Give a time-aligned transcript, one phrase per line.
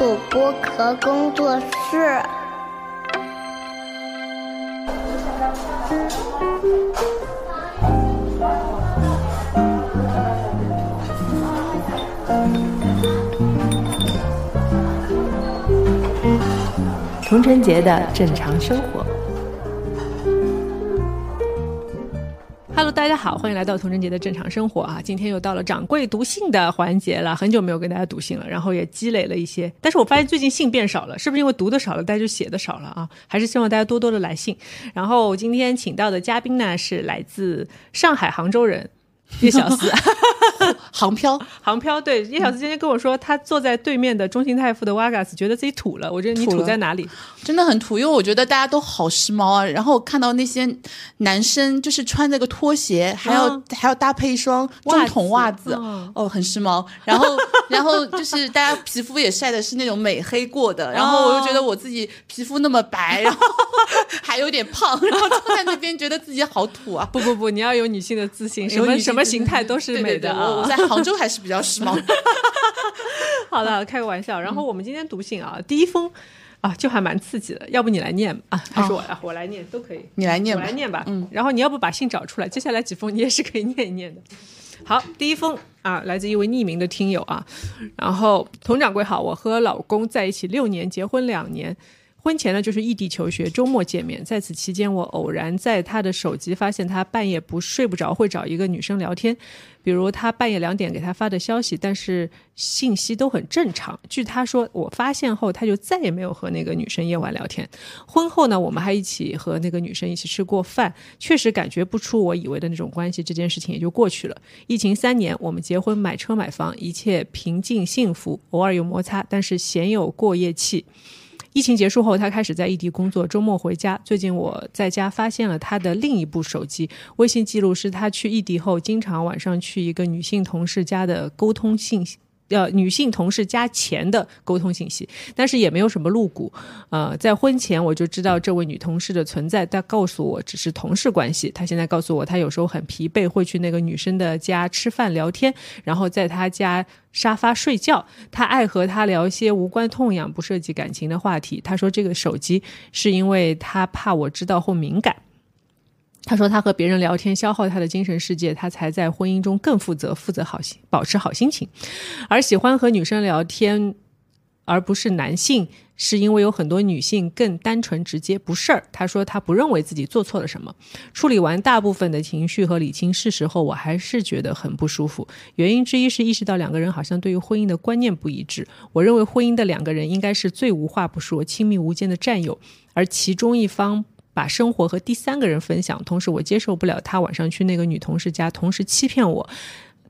[0.00, 2.22] 主播壳工作室。
[17.28, 19.09] 童春节的正常生活。
[22.74, 25.00] Hello，大家好，欢迎来到童贞杰的正常生活啊！
[25.02, 33.08] 今天又到了掌柜读信的环节了，很久没有跟大家读信了，然后也积累了一些，但是我发现最近信变少了，是不是因为读的少了，大家就写的少了啊？
[33.26, 34.56] 还是希望大家多多的来信。
[34.94, 38.88] 然后今天请到的嘉宾呢是来自上海杭州人。
[39.42, 39.88] 叶小思，
[40.92, 42.00] 航漂，航漂。
[42.00, 46.12] 对，叶小思今天跟我说，他坐在对面的中心太傅的瓦 gas，，觉得自己土了。
[46.12, 47.08] 我觉得你土在哪里？
[47.42, 49.64] 真的很土，因为我觉得大家都好时髦啊。
[49.64, 50.68] 然后看到那些
[51.18, 55.72] 男生，就是穿那个拖鞋，还要还要搭配一双中筒袜子，
[56.14, 56.84] 哦，很时髦。
[57.04, 57.26] 然后，
[57.68, 60.92] 然后就是大家皮肤也晒的是那种美黑过的。
[60.92, 63.38] 然后我又觉得我自己皮肤那么白，然后
[64.22, 67.08] 还有点胖，然后坐在那边觉得自己好土啊。
[67.10, 69.20] 不不不，你要有女性的自信，什么什么。
[69.30, 70.48] 形态都是美的啊！
[70.48, 71.98] 我在杭州还是比较时髦。
[73.50, 74.40] 好的，开个玩笑。
[74.40, 76.10] 然后我们今天读信啊，第一封
[76.60, 77.68] 啊，就还蛮刺激的。
[77.68, 78.62] 要不你来念啊？
[78.72, 79.18] 还是我来？
[79.22, 80.00] 我来念都可以。
[80.14, 81.02] 你来念，我来念吧。
[81.06, 81.26] 嗯。
[81.30, 82.48] 然后你要不把信找出来？
[82.48, 84.20] 接下来几封你也是可以念一念的。
[84.84, 87.44] 好，第一封啊，来自一位匿名的听友啊。
[87.96, 91.76] 然后，佟掌柜好，我和老公在一起六年，结婚两年。
[92.22, 94.22] 婚前呢，就是异地求学，周末见面。
[94.22, 99.34] 在此期间，我偶然在他的手机发现他半夜不睡不着，会找一个女生聊天，
[99.82, 103.98] 比如他半夜两点给他发的消息，但是信息都很正常。
[104.08, 107.66] 据他说，我发现后他就再也没有和那个女生夜晚聊天。
[108.06, 114.36] 婚后呢，我们还一起和那个女生一起吃过饭，确实感觉不出我以为的那种关系，这件事情也就过去了。
[114.66, 120.84] 疫情三年，我们结婚、买车、买房，一切平静幸福，偶尔有摩擦，但是鲜有过夜气。
[121.52, 124.00] 疫情结束后，他开始在异地工作，周末回家。
[124.04, 132.18] 最近我在家发现了他的另一部手机，微信记录是他去异地后，经常晚上去一个女性同事家的沟通信息。
[132.50, 136.52] 呃，女性同事加钱的沟通信息，但是也没有什么露骨。
[136.90, 141.50] 呃，在婚前我就知道这位女同事的存在，她告诉我只是同事关系。
[141.50, 148.04] 她现在告诉我，她有时候很疲惫，会去那个女生的家吃饭聊天，然后在她家沙发睡觉。
[148.30, 151.60] 她爱和她聊一些无关痛痒、不涉及感情的话题。
[151.62, 152.62] 她说这个手机
[152.92, 155.14] 是因为她怕我知道后敏感。
[156.30, 161.68] 他说他和别人聊天消耗他的精神世界，他才在婚姻中更负责，负责好心，保持好心情。
[162.28, 163.96] 而喜欢和女生聊天，
[164.64, 168.84] 而不是男性，是因为有很多女性更单纯直接，不事儿。
[168.92, 170.72] 他说他不认为自己做错了什么。
[171.12, 175.26] 处理完大部分的情绪和理清事实后，我还是觉得很不舒服。
[175.56, 178.68] 原因之一是意识到两个人好像对于婚姻的观念不一致。
[178.92, 182.60] 我认为婚姻的两个人应该是最无话不说、亲密无间的战友，
[182.94, 184.04] 而其中一方。
[184.32, 189.48] 把生活和第三个人分享，同时我接受不了他晚上去那个女同事家，同时欺骗我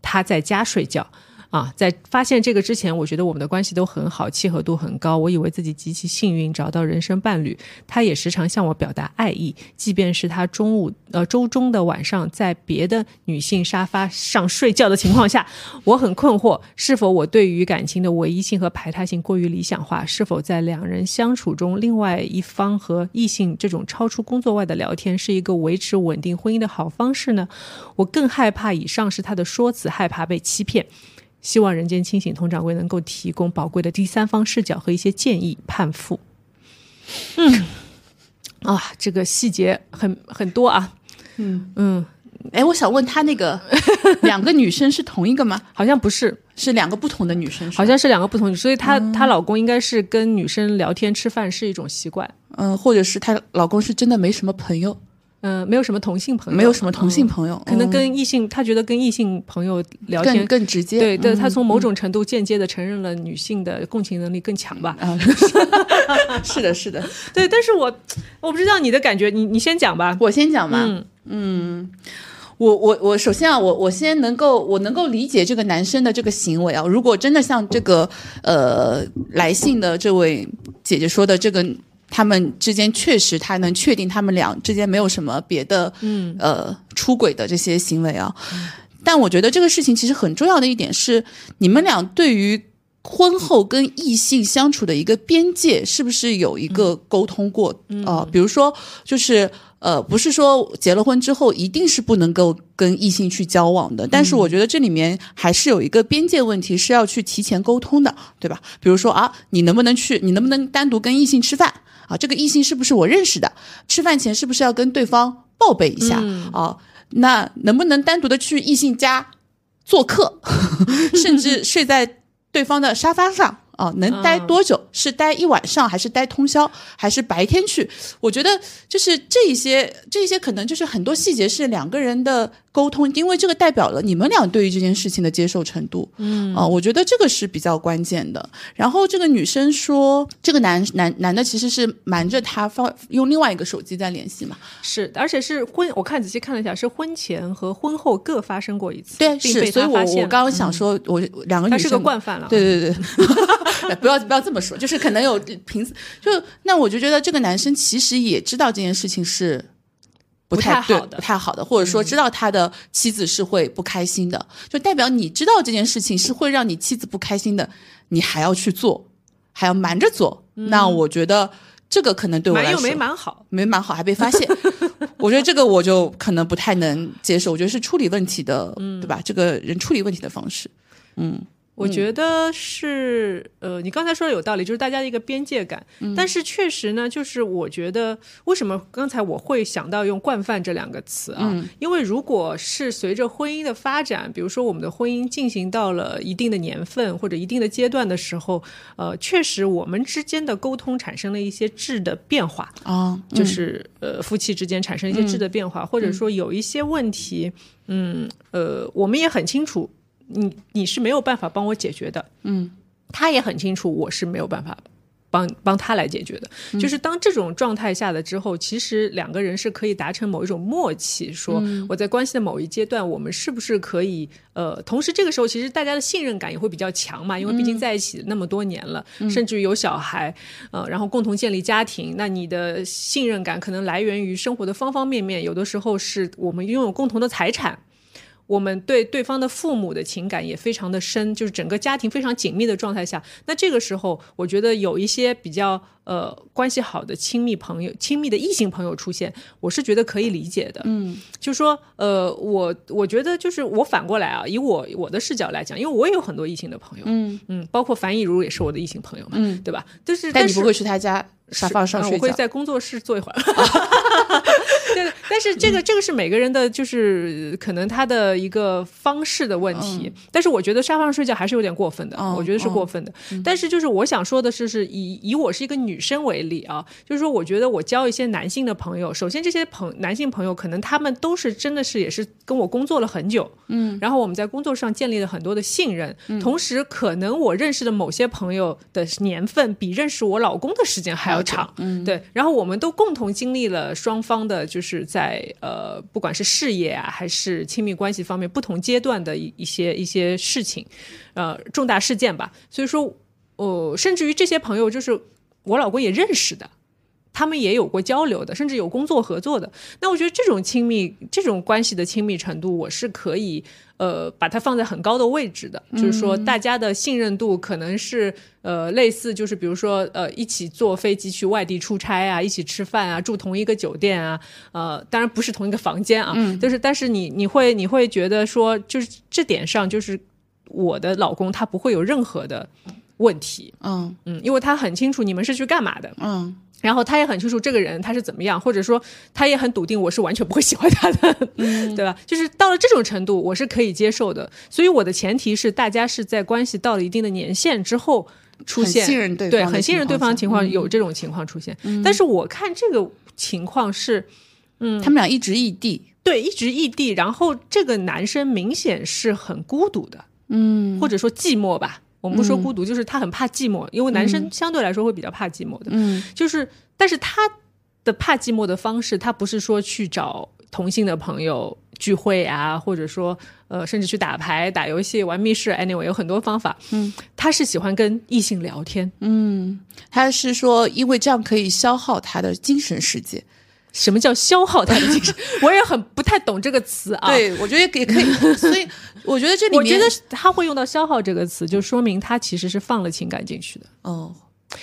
[0.02, 1.10] 他在家睡觉。
[1.50, 5.18] 啊，在发现这个之前，我觉得我们的关系都很好，契合度很高。
[5.18, 15.44] 我以为自己极其幸运找到人生伴侣，他也时常向我表达爱意，即便是他中午呃周中的晚上在别的女性沙发上睡觉的情况下，
[15.82, 20.06] 我很困惑，是否我对于感情的唯一性和排他性过于理想化？
[20.06, 27.48] 是否在两人相处中，另外一方和异性这种超出工作外的聊天是一个维持稳定婚姻的好方式呢？
[27.96, 30.86] 我更害怕以上是他的说辞，害怕被欺骗。
[31.42, 35.56] 希望人间清醒佟掌柜能够提供宝贵的第三方视角和一些建议。
[35.66, 36.18] 判妇，
[37.36, 37.64] 嗯，
[38.62, 40.92] 啊，这个细节很很多啊，
[41.36, 41.70] 嗯。
[41.76, 42.04] 嗯，
[42.52, 43.60] 哎，我想问他那个
[44.22, 45.60] 两个女生是同一个吗？
[45.72, 54.98] 好像不是，是两个不同的女生，好像是两个不同，所以她她老公应该是跟女生聊天吃饭是一种习惯，嗯，或者是她老公是真的没什么朋友。
[55.42, 60.98] 嗯，没有什么同性朋友，没有什么同性朋友，可能跟异性，他觉得跟异性朋友聊天更直接。
[60.98, 64.94] 对，对他从某种程度间接的承认了女性的共情能力更强吧。
[66.44, 67.48] 是的，是的，对。
[67.48, 67.90] 但是我
[68.40, 70.84] 我不知道你的感觉，你你先讲吧，我先讲吧。
[70.86, 71.90] 嗯嗯，
[72.58, 76.84] 我我我首先啊，我我先能够我能够理解这个男生的这个行为啊。
[76.86, 78.06] 如果真的像这个
[78.42, 80.46] 呃来信的这位
[80.84, 81.64] 姐姐说的这个。
[82.10, 88.34] 他们之间确实，他能确定他们俩之间没有什么别的，嗯，呃，出轨的这些行为啊。
[89.02, 91.24] 但我觉得这个事情其实很重要的一点是，
[91.58, 92.62] 你们俩对于
[93.02, 97.70] 婚后跟异性相处的一个边界，是不是有一个沟通过
[98.04, 98.26] 啊？
[98.30, 98.74] 比如说，
[99.04, 108.60] 就是呃，不是说结了婚之后一定是不能够跟异性去交往的，但是我觉得这里面还是有一个边界问题是要去提前沟通的，对吧？
[108.80, 111.72] 比如说啊，你能不能去，你能不能单独跟异性吃饭
[112.10, 112.16] 啊？
[112.18, 113.50] 这个异性是不是我认识的？
[113.88, 116.22] 吃饭前是不是要跟对方报备一下、
[116.52, 116.76] 啊？
[117.10, 119.26] 那能不能单独的去异性家
[119.84, 120.40] 做客，
[121.14, 122.18] 甚至 睡在
[122.52, 123.56] 对方的沙发上？
[123.76, 124.78] 啊，能待多久？
[124.92, 127.88] 是待一晚上，还是待通宵，还是白天去？
[128.20, 128.60] 我觉得
[128.90, 136.08] 就是这一些，这一些可能就是很多细节是两个人的沟通，因为这个代表了你们俩对于这件事情的接受程度。
[136.18, 138.48] 嗯啊，我觉得这个是比较关键的。
[138.74, 144.56] 然后这个女生说，这个男男男的其实是瞒着她放用另外一个手机在联系嘛。
[144.82, 152.46] 是，而且是婚，我看仔细看了一下，是婚前和婚后各发生过一次，对，是，所以我我刚刚想说，我两个女生他是个惯犯了。
[152.48, 155.84] 对对对， 不要不要这么说，就是可能有 平，
[156.20, 156.30] 就
[156.62, 159.64] 那我就觉得这个男生其实也知道这件事情是
[160.56, 161.16] 不太好的。
[161.16, 167.70] 不太好的，或者说知道他的妻子是会不开心的，就代表你知道这件事情是会让你妻子不开心的，
[168.08, 169.06] 你还要去做，
[169.52, 171.48] 还要瞒着做，那我觉得
[171.88, 174.48] 这个可能对我来说瞒又没瞒好，没瞒好，还被发现。
[175.18, 179.20] 我觉得这个我就可能不太能接受，我觉得是处理问题的，对吧？
[179.24, 180.70] 这个人处理问题的方式，
[181.16, 181.40] 嗯，
[181.80, 185.84] 我觉得是，呃，你刚才说的有道理，就是大家的一个边界感。
[186.14, 191.50] 但是确实呢，就是我觉得为什么刚才我会想到用“惯犯”这两个词啊？
[191.78, 198.62] 因为如果是随着婚姻的发展，比如说我们的婚姻进行到了一定的年份或者一定的阶段的时候，
[198.96, 202.70] 呃，确实我们之间的沟通产生了一些质的变化。
[202.82, 207.50] 啊，就是呃夫妻之间产生一些质的变化，或者说有一些问题，
[207.86, 209.88] 嗯呃，我们也很清楚，
[210.32, 212.70] 你你是没有办法帮我解决的，嗯，
[213.08, 214.76] 他也很清楚我是没有办法。
[215.32, 216.50] 帮帮他来解决的，
[216.80, 230.34] 就是当这种状态下的之后，其实两个人是可以达成某一种默契，说我在关系的某一阶段，我们是不是可以呃，同时这个时候其实大家的信任感也会比较强嘛，因为毕竟在一起那么多年了，甚至于有小孩，
[230.72, 237.78] 呃，然后共同建立家庭，那你的信任感可能来源于生活的方方面面，有的时候是我们拥有共同的财产。
[238.50, 250.80] 我们对对方的父母的情感也非常的深，就是整个家庭非常紧密的状态下，那这个时候，我觉得有一些比较呃关系好的亲密朋友、亲密的异性朋友出现，我是觉得可以理解的。
[250.84, 259.86] 嗯，就说呃，我我觉得就是我反过来啊，以我我的视角来讲，因为我也有很多异性的朋友，嗯嗯，包括樊亦茹也是我的异性朋友嘛，嗯，对吧？
[260.04, 263.38] 就是是但你不会去他家沙发上嗯睡觉，我会在工作室坐一会儿。
[265.04, 270.12] 对，但是这个这个是每个人的，就是可能他的一个方式的问题。
[270.30, 273.12] 但是我觉得沙发上睡觉还是有点过分的，我觉得是过分的。
[273.44, 300.84] 但是就是我想说的是，是以以我是一个女生为例啊，就是说我觉得我交一些男性的朋友，首先这些朋男性朋友可能他们都是真的是也是跟我工作了很久，嗯，然后我们在工作上建立了很多的信任，同时可能我认识的某些朋友的年份比认识我老公的时间还要长，嗯，对，然后我们都共同经历了双方的，就是是在呃，不管是事业啊还是亲密关系方面不同阶段的一一些一些事情，
[301.34, 303.16] 呃，重大事件吧，所以说，
[303.56, 305.20] 呃，甚至于这些朋友就是
[305.62, 306.68] 我老公也认识的。
[307.32, 309.70] 他们也有过交流的，甚至有工作合作的。
[310.00, 313.62] 那我觉得这种亲密、这种关系的亲密程度，我是可以
[313.96, 315.82] 呃把它放在很高的位置的。
[315.92, 318.32] 就是说，大家的信任度可能是
[318.62, 324.40] 呃类似，就是比如说呃一起坐飞机去外地出差啊，一起吃饭啊，住同一个酒店啊，
[324.72, 330.18] 呃当然不是同一个房间啊，就是但是你你会你会觉得说，就是这点上，就是
[330.66, 332.68] 我的老公他不会有任何的
[333.20, 339.00] 问题，嗯嗯，因为他很清楚你们是去干嘛的，嗯然后他也很清楚这个人他是怎么样，或者说
[339.34, 341.34] 他也很笃定我是完全不会喜欢他的，
[341.94, 342.16] 对吧？
[342.26, 344.50] 就是到了这种程度，我是可以接受的。
[344.70, 348.26] 所以我的前提是大家是在关系到了一定的年限之后
[348.64, 351.76] 出现，信任对对，很信任对方的情况，有这种情况出现。
[352.02, 354.26] 但是我看这个情况是。
[354.82, 362.00] 嗯他们俩一直异地，对，一直异地，然后这个男生明显是很孤独的，嗯，或者说寂寞吧。
[362.20, 367.42] 我们不说孤独，就是他很怕寂寞，因为男生相对来说会比较怕寂寞的，嗯，就是，但是他
[368.04, 373.36] 的怕寂寞的方式，他不是说去找同性的朋友聚会啊，或者说
[373.68, 383.42] 呃，甚至去打牌、打游戏、玩密室，anyway 有很多方法，嗯，他是喜欢跟异性聊天，嗯他是说因为这样可以消耗他的精神世界。
[383.92, 385.34] 什么叫消耗他的精神？
[385.62, 388.86] 我也很不太懂这个词啊，对，我觉得也可以，所以
[389.24, 393.86] 我觉得这里面，我觉得他会用到“消耗”这个词，就说明他其实是放了情感进去的。
[394.02, 394.34] 哦，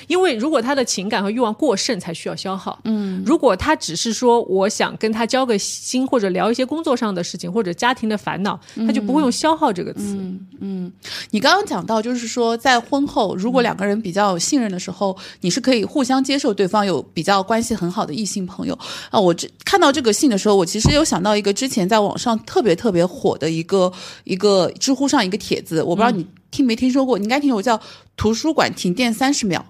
[0.08, 2.80] 因为如果他的情感和欲望过剩，才需要消耗。
[2.84, 10.18] 嗯，如果他只是说我想跟他交个心，或者聊一些工作上的事情，或者家庭的烦恼，他就不会用消耗这个词。
[10.60, 10.92] 嗯
[11.32, 18.78] 你刚刚讲到，就是说在婚后，如果两个人比较有信任的时候，你是可以互相接受对方有比较关系很好的异性朋友
[19.10, 19.20] 啊。
[19.20, 23.92] 我这看到这个信的时候，我其实有想到一个之前在网上特别特别火的一个
[24.24, 27.80] 一个知乎上一个帖子，我不知道你听没听说过，你应该听说过，叫
[28.18, 29.64] “图书馆停电三十秒”，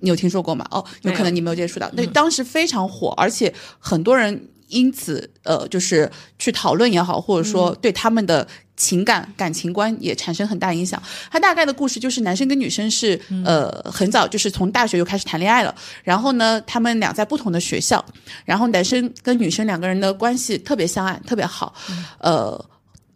[0.00, 0.66] 你有听说过吗？
[0.70, 8.46] 哦，有可能你没有接触到，那当时非常火，而且很多人因此呃，就是去讨论也好，或者说对他们的。
[8.80, 11.02] 情感感情观也产生很大影响。
[11.30, 18.02] 他大概的故事就是男生跟女生是呃很早就是从大学就开始谈恋爱了，然后呢他们俩在不同的学校，
[18.46, 21.74] 然后男生跟女生两个人的关系特别相爱，特别好，
[22.20, 22.69] 呃。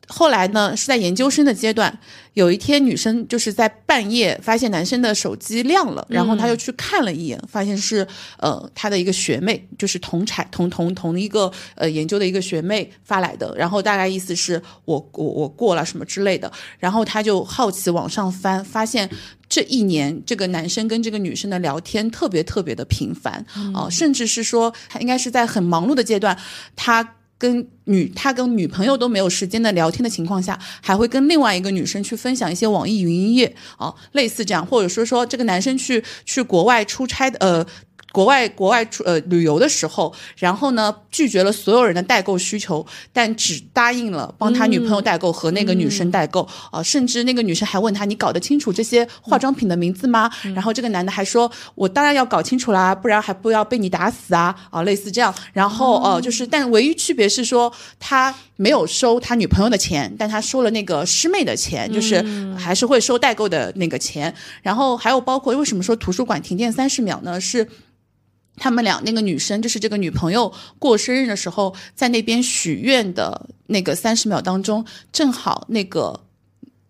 [0.09, 1.99] 后来呢，是在研究生的阶段，
[2.35, 8.07] 有一天女生就是在半夜发现男生的手机亮了，然后她就去看了一眼，发现是
[8.39, 19.09] 呃她的一个学妹，就是同产同同同一个呃研究的一个学妹发来的，然后大概意思是我我我过了什么之类的，然后她就好奇往上翻，发现
[19.49, 23.45] 这一年这个男生跟这个女生的聊天特别特别的频繁
[23.75, 26.39] 啊，甚至是说他应该是在很忙碌的阶段，
[26.77, 27.17] 他。
[27.45, 37.67] 跟女他跟女朋友都没有时间的聊天的情况下，还会跟另外一个女生去分享一些网易云音乐啊，类似这样，或者说说这个男生去去国外出差的呃。
[38.15, 50.31] 国外国外出呃旅游的时候，然后呢拒绝了所有人的代购需求，但只答应了帮他女朋友代购和那个女生代购啊，甚至那个女生还问他你搞得清楚这些化妆品的名字吗？
[50.55, 55.35] 然后这个男的还说我当然要搞清楚啦，不然还不要被你打死啊啊，类似这样。
[55.53, 62.25] 然后哦就是，但唯一区别是说他没有收他女朋友的钱，但他收了那个师妹的钱，就是
[62.57, 64.33] 还是会收代购的那个钱。
[64.63, 67.41] 然后还有包括为什么说图书馆停电三十秒呢？
[67.41, 67.67] 是。
[68.57, 76.21] 他们俩那个女生，就是这个女朋友过生日的时候，在那边许愿的那个三十秒当中，正好那个，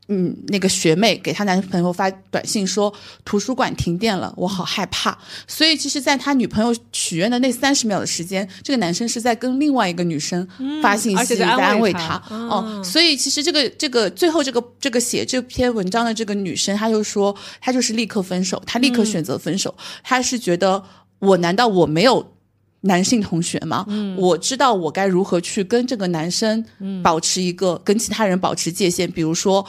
[0.09, 2.93] 嗯，那个学妹给她男朋友发短信说
[3.25, 5.17] 图书馆停电了，我好害怕。
[5.49, 10.47] 所以其实，在他女朋友许愿的那三十秒的时间，这个男生是在跟另外一个女生
[10.83, 12.23] 发信息，在安慰她。
[12.29, 20.85] 哦，所以其实这个这个最后这个这个写这篇文章的这个女生，她就说，她就是立刻分手，她立刻选择分手，她是觉得。
[21.19, 22.33] 我难道我没有
[22.83, 23.85] 男性同学吗？
[23.89, 26.65] 嗯，我知道我该如何去跟这个男生
[27.03, 29.67] 保持一个跟其他人保持界限，比如说。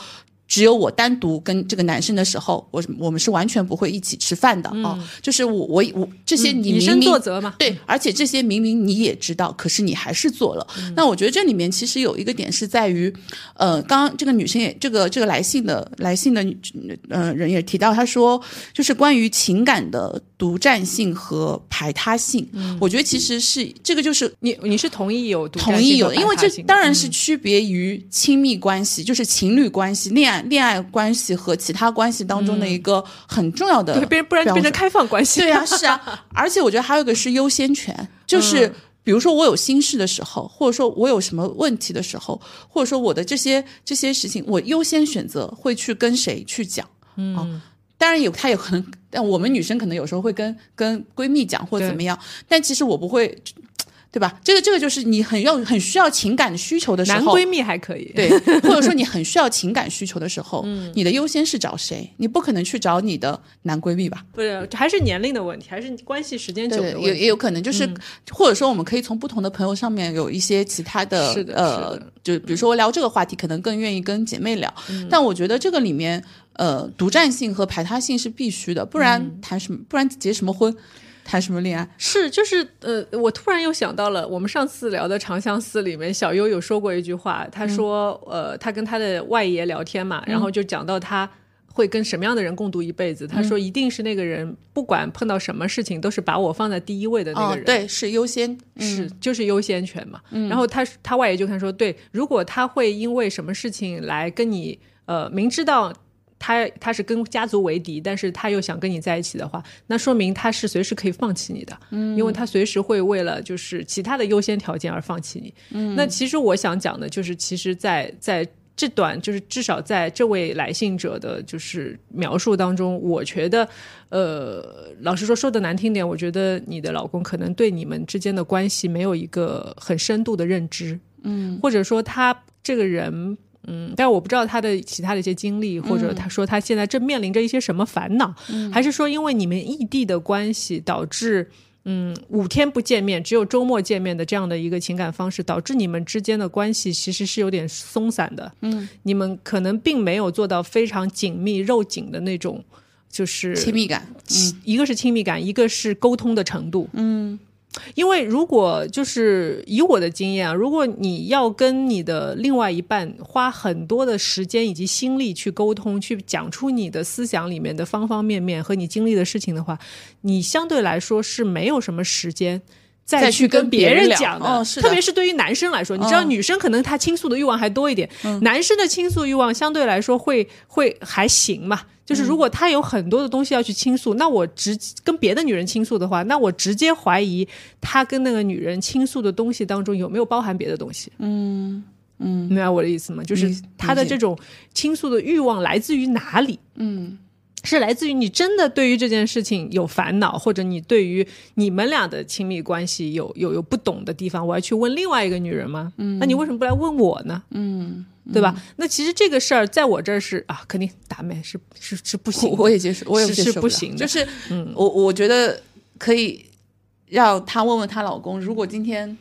[0.48, 4.96] 只有我单独跟这个男生的时候，我我们是完全不会一起吃饭的哦。
[5.20, 7.12] 就是我我我这些你明明
[7.58, 10.66] 对，而且这些明明你也知道，可是你还是做了。
[10.96, 13.12] 那我觉得这里面其实有一个点是在于，
[13.56, 16.46] 呃，刚刚这个女生也这个这个来信的来信的
[17.10, 18.40] 呃人也提到，她说
[18.72, 22.48] 就是关于情感的独占性和排他性。
[22.80, 30.36] 我觉得其实是这个就是你你是同意有同意有，因为这当然是区别于亲密关系，就是情侣关系恋爱。
[30.46, 35.39] 恋爱关系和其他关系当中的一个很重要的，对，不然变成开放关系。
[35.39, 36.00] 对呀，是啊。
[36.34, 38.72] 而且我觉得还有一个是优先权，就是
[39.04, 42.39] 比如说我有心事的时候，或者说我有什么问题的时候，
[42.70, 46.88] 或者说我的这些这些事情，我优先选择会去跟谁去讲。
[47.18, 47.62] 嗯，
[48.05, 53.35] 当然有，他有可能， 但我们女生可能有时候会跟跟闺蜜讲或者怎么样，但其实我不会。
[54.15, 54.39] 对吧？
[54.45, 58.29] 这个这个就是你很要很需要情感需求的时候，男闺蜜还可以，对，
[58.63, 62.09] 或者说你很需要情感需求的时候，嗯，你的优先是找谁？
[62.15, 64.24] 你不可能去找你的男闺蜜吧？
[64.31, 67.85] 不是，还是年龄的问题，还是关系时间久的问题，也也有可能就是，
[68.31, 74.74] 或者说我们可以从不同的朋友上面有一些其他的，是的，呃，就比如说我聊这个话题，可能更愿意跟姐妹聊，
[75.09, 76.24] 但我觉得这个里面，
[76.55, 80.75] 呃，独占性和排他性是必须的，不然谈什么，不然结什么婚？
[81.27, 81.89] 谈什么恋爱？
[81.97, 91.27] 是，就是呃，我突然又想到了，我们上次聊的《长相思》里面，小优有说过一句话，他说，呃，他跟他的外爷聊天嘛，然后就讲到他
[91.74, 93.25] 会跟什么样的人共度一辈子。
[93.25, 97.65] 他说，一定是那个人，不管碰到什么事情，都是把我放在第一位的那个人。
[97.65, 100.21] 对，是优先，是就是优先权嘛。
[100.29, 105.91] 然后他他外爷就看说，对，如果他会因为什么事情来跟你，呃，明知道。
[106.46, 115.52] 他他是跟家族为敌，但是他又想跟你在一起的话，那说明他是随时可以放弃你的，嗯，因为他随时会为了就是其他的优先条件而放弃你。
[115.72, 118.48] 嗯，那其实我想讲的就是，其实在在
[118.78, 123.68] 这段就是至少在这位来信者的就是描述当中，我觉得，
[124.10, 133.36] 呃，老实说说的难听点，我觉得你的老公可能对你们之间的关系没有一个很深度的认知，嗯，或者说他这个人。
[133.67, 138.34] 嗯，但我不知道他的其他的一些经历，或者他说他现在正面临着一些什么烦恼，
[138.72, 141.50] 还是说因为你们异地的关系导致。
[141.88, 148.51] 嗯，五天不见面，只有周末见面的这样的一个情感方式，导致你们之间的关系其实是有点松散的。
[148.62, 152.65] 嗯，你们可能并没有做到非常紧密、肉紧的那种，
[153.07, 154.03] 就是亲密感。
[154.31, 156.89] 嗯，一个是亲密感，一个是沟通的程度。
[156.93, 157.38] 嗯。
[157.94, 169.77] 因为如果就是以我的经验啊，如果你要跟你的另外一半花很多的时间以及心力去沟通，去讲出你的思想里面的方方面面和你经历的事情的话，
[170.22, 172.62] 你相对来说是没有什么时间
[173.05, 174.65] 再去跟别人讲的。
[174.81, 178.09] 特别是对于男生来说，你知道女生可能她倾诉的欲望还多一点，
[178.41, 181.81] 男生的倾诉欲望相对来说会会还行嘛。
[182.05, 187.47] 就是如果他有很多的东西要去倾诉，那我直跟别的女人倾诉的话，那我直接怀疑
[187.81, 191.12] 他跟那个女人倾诉的东西当中有没有包含别的东西。
[191.17, 191.83] 嗯
[192.19, 193.24] 嗯，明白我的意思吗？
[193.24, 194.38] 就是他的这种
[194.71, 196.59] 倾诉的欲望来自于哪里？
[196.75, 197.17] 嗯。
[197.65, 205.91] 是来自于你真的对于这件事情有烦恼，或者你对于你们俩的亲密关系有有有不懂的地方，我要去问另外一个女人吗？
[205.98, 207.41] 嗯，那你为什么不来问我呢？
[207.50, 208.55] 嗯，对吧？
[208.75, 215.62] 那其实这个事儿在我这儿是啊，肯定打妹是是是不行，我也接受，我也是不行，就是，嗯我我觉得
[215.98, 216.45] 可以
[217.07, 219.17] 让她问问她老公，如果今天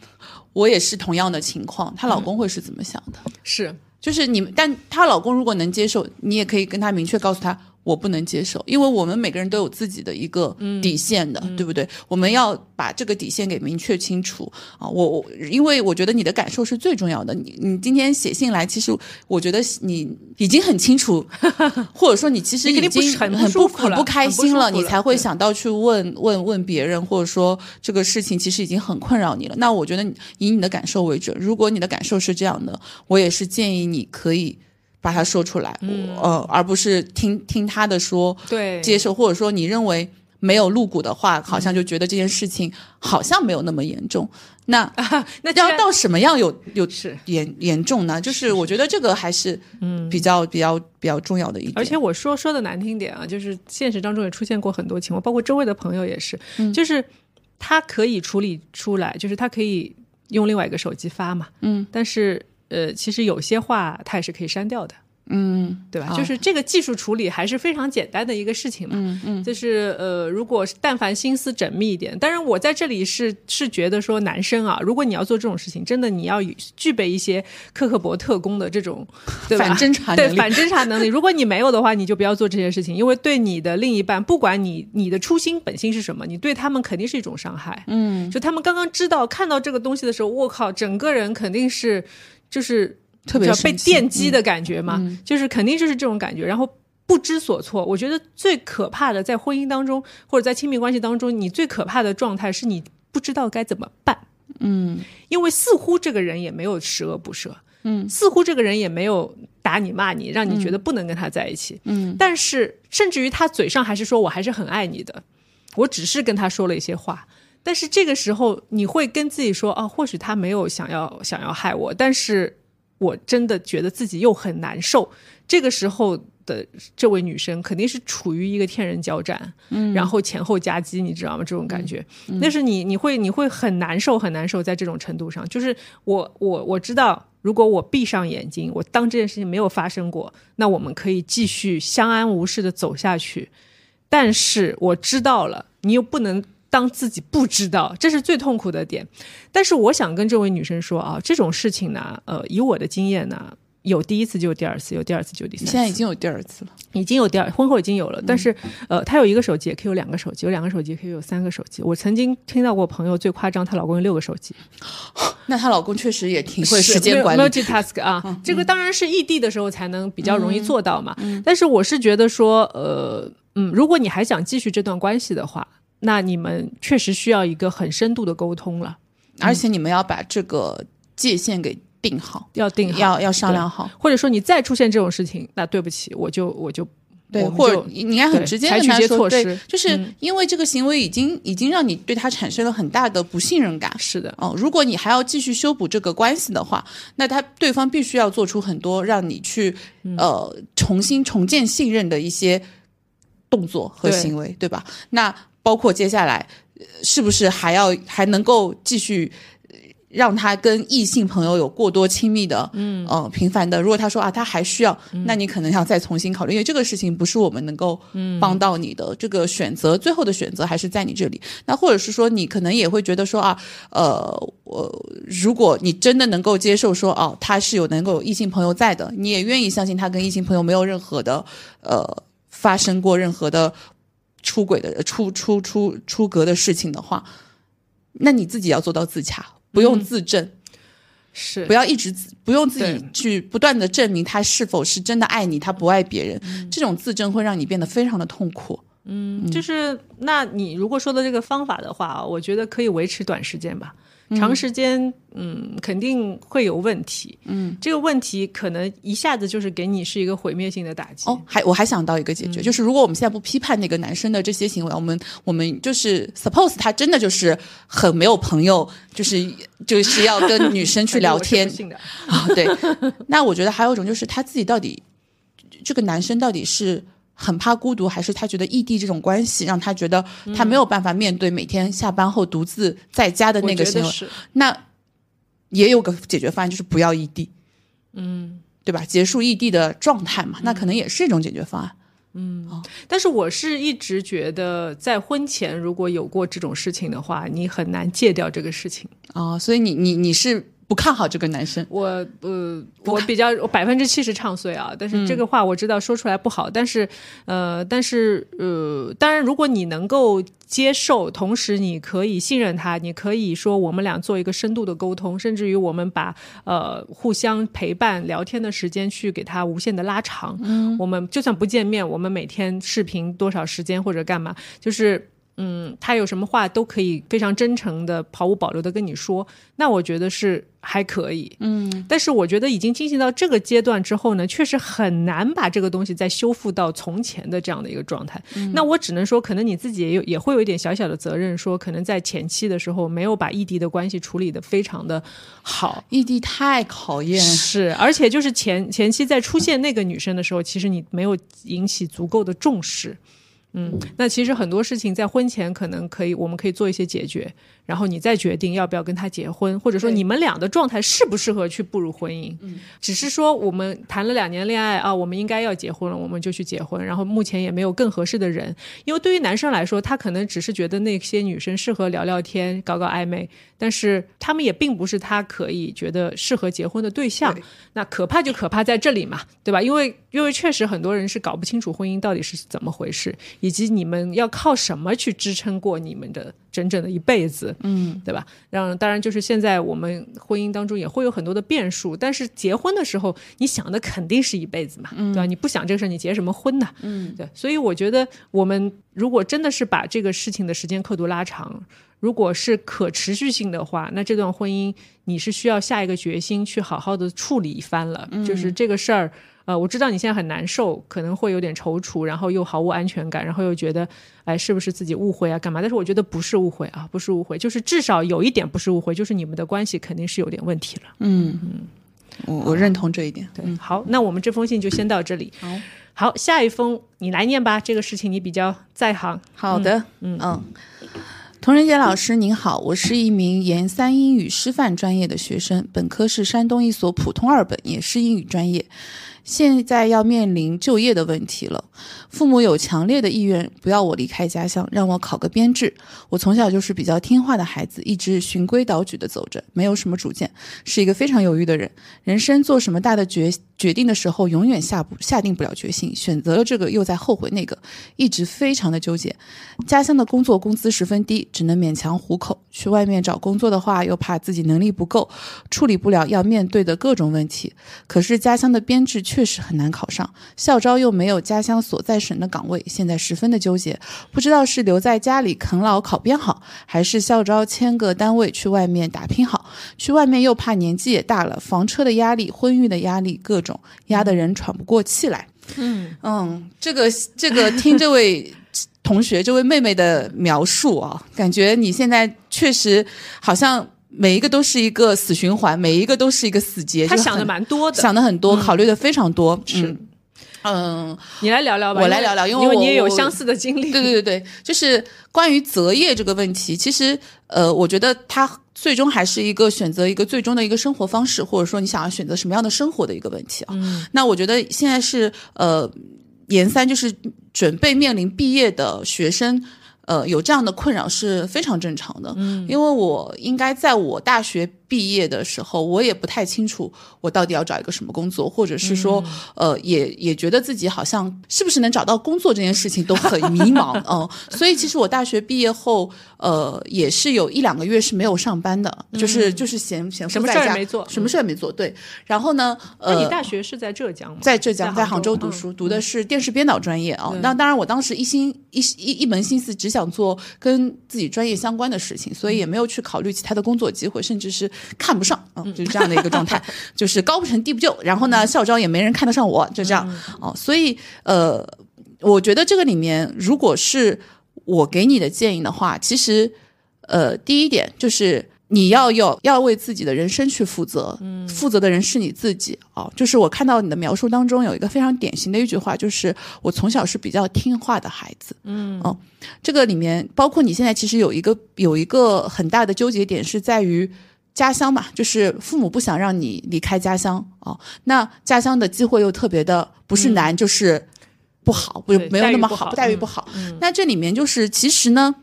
[0.52, 3.18] 我也是同样的情况，她老公会是怎么想的？
[3.42, 7.58] 是，就是你们，但她老公如果能接受，你也可以跟她明确告诉他。
[7.84, 11.86] 我不能接受，因为我们每个人都有自己的一个底线的，对不对？
[12.08, 14.88] 我们要把这个底线给明确清楚啊！
[14.88, 17.34] 我我，因为我觉得你的感受是最重要的。
[17.34, 18.90] 你你今天写信来，其实
[19.28, 21.24] 我觉得你已经很清楚，
[21.92, 29.54] 或者说你其实已经很很不很不开心了，你才会想到去问问问别人，或者说这个事情其实已经很困扰你了。
[29.58, 30.02] 那我觉得
[30.38, 34.58] 以你的感受为准，如果你的感受是这样的，我也是建议你可以。
[35.04, 35.78] 把它说出来，
[36.16, 40.08] 呃，而不是听听他的说，对，接受或者说你认为
[40.40, 44.26] 没有露骨的话，好像就觉得这件事情好像没有那么严重。
[44.64, 44.90] 那
[45.44, 46.88] 那要到什么样有有
[47.26, 48.18] 严严重呢？
[48.18, 51.74] 就是我觉得这个还是嗯比较比较比较重要的一点。
[51.76, 56.40] 而且我说说的难听点啊，就是现实当中也出现过很多情况，包括周围的朋友也是，
[56.72, 57.04] 就是
[57.58, 59.94] 他可以处理出来，就是他可以
[60.30, 62.40] 用另外一个手机发嘛，嗯，但是。
[62.68, 64.94] 呃，其实有些话它也是可以删掉的，
[65.26, 66.14] 嗯，对吧？
[66.16, 76.42] 就是这个技术处理还是非常简单的一个事情嘛，嗯嗯，就是呃，如果但凡心思缜密一点，当然我在这里是是觉得说男生啊，如果你要做这种事情，真的你要
[76.76, 79.06] 具备一些克克伯特工的这种
[79.48, 81.06] 对反侦查 对反侦查能力。
[81.06, 87.84] 如果你没有的话，你就不要做这些事情，因为对你的另一半，不管你你的初心本心是什么，你对他们肯定是一种伤害。
[87.86, 92.04] 嗯，就他们刚刚知道看到这个东西的时候，我靠，整个人肯定是。
[92.54, 97.84] 就是特别被电击的感觉嘛，就是肯定就是这种感觉，然后不知所措。
[97.84, 104.16] 我觉得最可怕的，在婚姻当中或者在亲密关系当中，你最可怕的状态是你不知道该怎么办。
[104.60, 107.50] 嗯，因为似乎这个人也没有十恶不赦，
[107.82, 111.80] 嗯，似乎这个人也没有打你骂你，让你觉得不能跟他在一起。
[111.82, 115.24] 嗯，但是甚至于他嘴上还是说我还是很爱你的，
[115.74, 117.26] 我只是跟他说了一些话。
[117.64, 122.58] 但是这个时候，你会跟自己说：“哦，或许他没有想要想要害我，但是
[122.98, 125.10] 我真的觉得自己又很难受。”
[125.48, 131.42] 这个时候的这位女生肯定是处于一个天人交战，嗯，然后前后夹击，你知道吗？
[131.42, 132.04] 这种感觉，
[132.38, 135.74] 那是你你会你会很难受，很难受，在这种程度上，就是
[136.04, 143.48] 我我我知道，如果我闭上眼睛，我当这件事情没有发生过，那我们可以继续相安无事的走下去。
[144.10, 146.44] 但是我知道了，你又不能。
[146.74, 149.06] 当自己不知道，这是最痛苦的点。
[149.52, 155.70] 但是我想跟这位女生说啊，这种事情呢，呃，以我的经验呢，有第一次就有第二次，有第二次就有第三次。
[155.70, 158.20] 现在已经有第二次了，已经有第二，婚后已经有了。
[158.26, 158.52] 但是，
[158.88, 161.80] 呃，她有一个手机，也可以有两个手机；有两个手机也，可以有三个手机。
[161.80, 164.52] 我曾经听到过朋友最夸张，她老公有六个手机。
[165.46, 168.40] 那她老公确实也挺 会时间管理，multitask 啊。
[168.42, 171.16] 这个当然是异地的时候才能比较容易做到嘛。
[171.44, 175.64] 但是我是觉得说，呃，嗯，如果你还想继续这段关系的话。
[176.04, 178.96] 那你们确实需要一个很深度的沟通了，
[179.40, 180.84] 而且你们要把这个
[181.16, 186.86] 界限给定好，要定好，要要商量好，或者说你再出现这种事情，那对不起，我就我就
[187.32, 193.90] 对，或者你应该很直接采取一些措施，就是因为这个行为已经已经让你对他产生了很大的不信任感。
[193.98, 196.84] 是的，哦，如果你还要继续修补这个关系的话，
[197.16, 199.74] 那他对方必须要做出很多让你去
[200.18, 202.60] 呃重新重建信任的一些
[203.48, 204.84] 动作和行为，对吧？
[205.08, 205.34] 那。
[205.64, 206.46] 包括接下来，
[207.02, 209.32] 是不是还要还能够继续
[210.08, 213.82] 让他跟异性朋友有过多亲密的，嗯呃频繁的。
[213.82, 214.96] 如果他说啊他还需要，
[215.26, 217.98] 那你可能要再重新考虑，因为这个事情不是我们能够
[218.40, 219.16] 帮到你的。
[219.18, 221.40] 这个选择最后的选择还是在你这里。
[221.64, 223.58] 那或者是说你可能也会觉得说啊，
[223.90, 231.44] 呃我如果你真的能够接受说哦、他是有能够有异性朋友在的，你也愿意相信他跟异性朋友没有任何的
[231.80, 232.04] 呃
[232.50, 233.72] 发生过任何的
[234.44, 237.24] 出轨的出出出出格的事情的话，
[238.12, 240.48] 那你自己要做到自洽，不用自证，
[241.32, 241.64] 是。
[241.66, 248.78] 不要一直自不用自己去不断的证明他是否是真的爱你，他不爱别人，这种自证会让你变得非常的痛苦。
[249.06, 253.94] 嗯就是，那你如果说的这个方法的话啊，我觉得可以维持短时间吧。
[254.30, 257.38] 嗯长时间，嗯，肯定会有问题。
[257.44, 261.28] 嗯，这个问题可能一下子就是给你是一个毁灭性的打击。
[261.28, 267.56] 哦，还我还想到一个解决，就是如果我们现在不批判那个男生的这些行为，我们我们就是 suppose 他真的就是
[267.86, 269.46] 很没有朋友，就是
[269.86, 271.68] 就是要跟女生去聊天
[272.26, 272.66] 啊，对。
[273.26, 275.02] 那我觉得还有一种就是他自己到底
[275.84, 277.04] 这个男生到底是。
[277.34, 280.24] 很怕孤独，还是他觉得异地这种关系让他觉得
[280.56, 284.10] 他没有办法面对每天下班后独自在家的那个行为？
[284.52, 284.76] 那
[285.70, 287.50] 也有个解决方案，就是不要异地，
[288.12, 289.04] 嗯，对吧？
[289.04, 291.90] 结束异地的状态嘛，那可能也是一种解决方案。
[292.36, 299.08] 嗯但是我是一直觉得，在婚前如果有过这种事情的话，你很难戒掉这个事情。
[299.34, 301.84] 哦，所以你你你是不看好这个男生？
[301.90, 302.06] 我
[302.40, 307.08] 呃，我比较我百分之七十唱衰啊，但是这个话我知道说出来不好，但是
[307.46, 320.56] 呃，但是呃，当然如果你能够接受，同时你可以信任他，你可以说我们俩做一个深度的沟通，甚至于我们把呃互相陪伴聊天的时间去给他无限的拉长。
[320.62, 325.28] 嗯，我们就算不见面，我们每天视频多少时间或者干嘛，就是。
[325.56, 331.56] 嗯，他有什么话都可以非常真诚的、毫无保留的跟你说，那我觉得是还可以。
[331.60, 338.42] 嗯，但是我觉得已经进行到这个阶段之后呢，确实很难把这个东西再修复到从前的这样的一个状态。
[338.72, 345.22] 那我只能说，可能你自己也有也会有一点小小的责任，说可能在前期的时候没有把异地的关系处理的非常的
[345.62, 346.02] 好。
[346.10, 353.16] 异地太考验，是，而且就是前前期在出现那个女生的时候，其实你没有引起足够的重视。
[353.74, 357.52] 嗯，那其实很多事情在婚前可能可以，我们可以做一些解决，
[357.84, 362.56] 然后你再决定要不要跟他结婚，或者说你们俩的状态适不适合去步入婚姻。
[362.62, 377.52] 嗯，只是说我们谈了两年恋爱啊，我们应该要结婚了，我们就去结婚，然后目前也没有更合适的人，因为对于男生来说，他可能只是觉得那些女生适合聊聊天、搞搞暧昧，但是他们也并不是他可以觉得适合结婚的对象。
[377.52, 377.62] 对。
[377.94, 379.82] 那可怕就可怕在这里嘛，对吧？
[379.82, 388.46] 因为因为确实很多人是搞不清楚婚姻到底是怎么回事，以及你们要靠什么去支撑过你们的整整的一辈子，嗯，对吧？
[388.68, 395.46] 让当然就是现在我们婚姻当中也会有很多的变数，但是结婚的时候你想的肯定是一辈子嘛，对吧？
[395.46, 396.86] 你不想这个事儿，你结什么婚呢？
[397.00, 401.82] 嗯，对，所以我觉得我们如果真的是把这个事情的时间刻度拉长。
[402.20, 408.26] 如果是可持续性的话，那这段婚姻你是需要下一个决心去好好的处理一番了。
[408.46, 409.30] 就是这个事儿，
[409.66, 414.06] 呃，我知道你现在很难受，可能会有点踌躇，然后又毫无安全感，然后又觉得，
[414.44, 415.80] 哎，是不是自己误会啊，干嘛？
[415.80, 421.02] 但是我觉得不是误会啊，不是误会，就是至少有一点不是误会，就是你们的关系肯定是有点问题了。
[421.20, 421.80] 嗯嗯
[422.46, 423.48] 我我认同这一点。
[423.54, 425.52] 对，好，那我们这封信就先到这里。
[425.60, 425.68] 好，
[426.12, 429.40] 好，下一封你来念吧，这个事情你比较在行。
[429.54, 430.62] 好的，嗯
[431.60, 438.84] 童仁杰老师您好，我是一名研三英语师范专业的学生，本科是山东一所普通二本，也是英语专业。
[439.44, 441.84] 现在要面临就业的问题了，
[442.30, 445.94] 父母有强烈的意愿不要我离开家乡，让我考个编制。
[446.30, 450.50] 我从小就是比较听话的孩子，一直循规蹈矩的走着，没有什么主见，
[450.84, 451.90] 是一个非常犹豫的人。
[452.24, 457.78] 人生做什么大的决决定的时候，永远下不下定不了决心，选择了这个又在后悔那个，
[458.16, 459.36] 一直非常的纠结。
[459.86, 462.62] 家乡的工作工资十分低，只能勉强糊口。
[462.70, 465.28] 去外面找工作的话，又怕自己能力不够，
[465.70, 467.72] 处理不了要面对的各种问题。
[468.08, 473.98] 可是家乡的编制却确实很难考上，校招又没有家乡所在省的岗位，现在十分的纠结，
[474.30, 479.66] 不知道是留在家里啃老考编好，还是校招签个单位去外面打拼好。
[479.98, 485.48] 去外面又怕年纪也大了，房车的压力、婚育的压力，各种压得人喘不过气来。
[485.74, 488.54] 嗯嗯，这个这个听这位。
[489.02, 493.04] 同学，这位妹妹的描述啊，感觉你现在确实
[493.38, 497.06] 好像每一个都是一个死循环，每一个都是一个死结。
[497.06, 499.60] 他想的蛮多的，想的很多，考虑的非常多。
[499.66, 499.98] 是嗯
[500.66, 503.90] 嗯，你来聊聊吧，我来聊聊因为因为你也有相似的经历。
[503.90, 513.74] 对对对对，就是关于择业这个问题，其实呃，我觉得它最终还是一个选择一个最终的一个生活方式，或者说你想要选择什么样的生活的一个问题啊。
[513.76, 515.90] 嗯那我觉得现在是呃，
[516.48, 517.14] 研三就是
[517.52, 519.62] 准备面临毕业的学生。
[520.06, 529.20] 呃，有这样的困扰是非常正常的，嗯，因为我应该在我大学毕业的时候，我也不太清楚我到底要找一个什么工作，或者是说，
[529.56, 541.92] 呃，也也觉得自己好像是不是能找到工作这件事情都很迷茫， 嗯，所以其实我大学毕业后，呃，也是有一两个月是没有上班的，就是就是闲闲什么事儿也没做什么事儿也没做，对，
[542.24, 544.38] 然后呢，呃，那你大学是在浙江吗？
[544.40, 547.32] 在浙江，在在杭州读嗯书，读的是电视编导专业啊。
[547.42, 556.62] 那当然，我当时一心一一一门心思只想做跟自己专业相关的事情，所以也没有去考虑其他的工作机会，甚至是看不上，嗯，就是这样的一个状态，
[556.94, 557.96] 就是高不成低不就。
[558.02, 560.08] 然后呢，校招也没人看得上我，就这样
[560.40, 560.52] 哦。
[560.56, 561.66] 所以呃，
[562.20, 564.18] 我觉得这个里面，如果是
[564.64, 566.52] 我给你的建议的话，其实
[567.02, 573.12] 呃，第一点就是你要有要为自己的人生去负责，嗯，负责的人是你自己哦。
[573.14, 579.14] 就是我看到你的描述当中有一个非常典型的一句话，就是我从小是比较听话的孩子，嗯，哦，
[579.62, 584.10] 这个里面包括你现在其实有一个有一个很大的纠结点是在于。
[584.54, 587.78] 家乡嘛，就是父母不想让你离开家乡哦。
[588.04, 591.08] 那家乡的机会又特别的不是难、就是
[591.64, 593.78] 不好，不没有那么好，待遇不好嗯待遇不好。
[593.80, 595.34] 那这里面就是其实呢，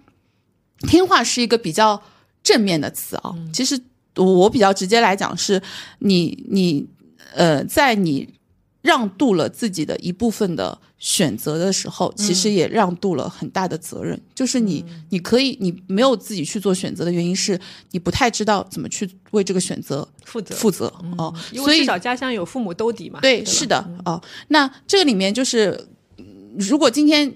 [0.87, 2.01] 听话是一个比较
[2.41, 3.35] 正面的词啊。
[3.53, 3.79] 其实
[4.15, 5.61] 我比较直接来讲是，
[5.99, 6.87] 你你
[7.33, 8.33] 呃，在你
[8.81, 14.17] 让渡了自己的一部分的选择的时候，其实也让渡了很大的责任。
[14.35, 17.59] 就是你你可以你没有自己去做选择的原因是
[17.89, 20.85] 你不太知道怎么去为这个选择负责，负责
[21.17, 23.19] 哦，因所以为至少家乡有父母兜底嘛。
[23.19, 24.21] 对，吧是的哦。
[24.49, 25.87] 那这个里面就是，
[26.19, 27.33] 嗯如果今天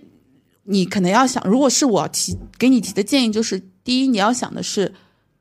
[0.66, 4.94] 你可能要想，如果是我提给你提的建议，就是第一，你要想的是。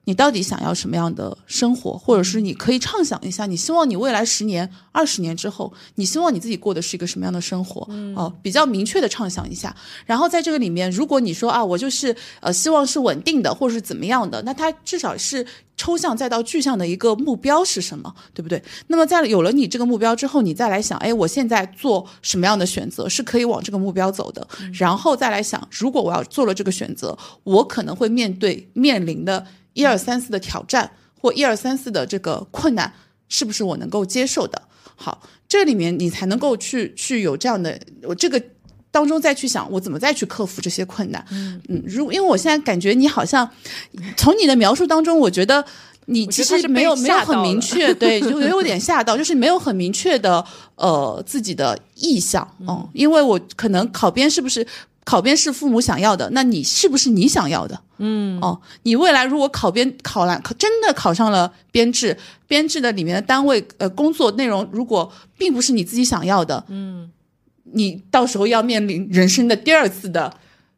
[0.05, 7.89] 你到底想要什么样的生活，或者是你可以畅想一下，你希望你未来十年、二十年之后，你希望你自己过的是一个什么样的生活？
[8.15, 9.75] 哦，比较明确的畅想一下。
[10.05, 18.63] 然后在这个里面，如果你说啊，我就是呃希望是稳定的，或者是怎么样的，那它至少是抽象再到具象的一个目标是什么，对不对？
[18.89, 32.93] 那么在有了你这个目标之后，你再来想，哎，我现在做什么样的选择是可以往这个目标走的，然后再来想，如果我要做了这个选择，我可能会面对面临的一二三四的挑战或一二三四的这个困难，
[33.29, 34.63] 是不是我能够接受的？
[34.97, 38.43] 好，这里面你才能够去去有这样的我这个。
[38.95, 43.51] 当中再去想我怎么再去克服这些困难，嗯如因为我现在感觉你好像
[44.17, 45.65] 从你的描述当中，我觉得
[46.07, 54.65] 你其我觉得他是实没有没有很明确， 对，就有点吓到，就是没有很明确的呃自己的意向，嗯，因为我可能考编是不是
[55.05, 57.79] 考编是父母想要的，那你是不是你想要的？
[57.99, 62.17] 嗯，哦，你未来如果考编考了，考真的考上了编制，
[62.49, 67.11] 编制的里面的单位呃工作内容如果并不是你自己想要的，嗯，
[67.65, 70.33] 你到时候要面临人生的第二次的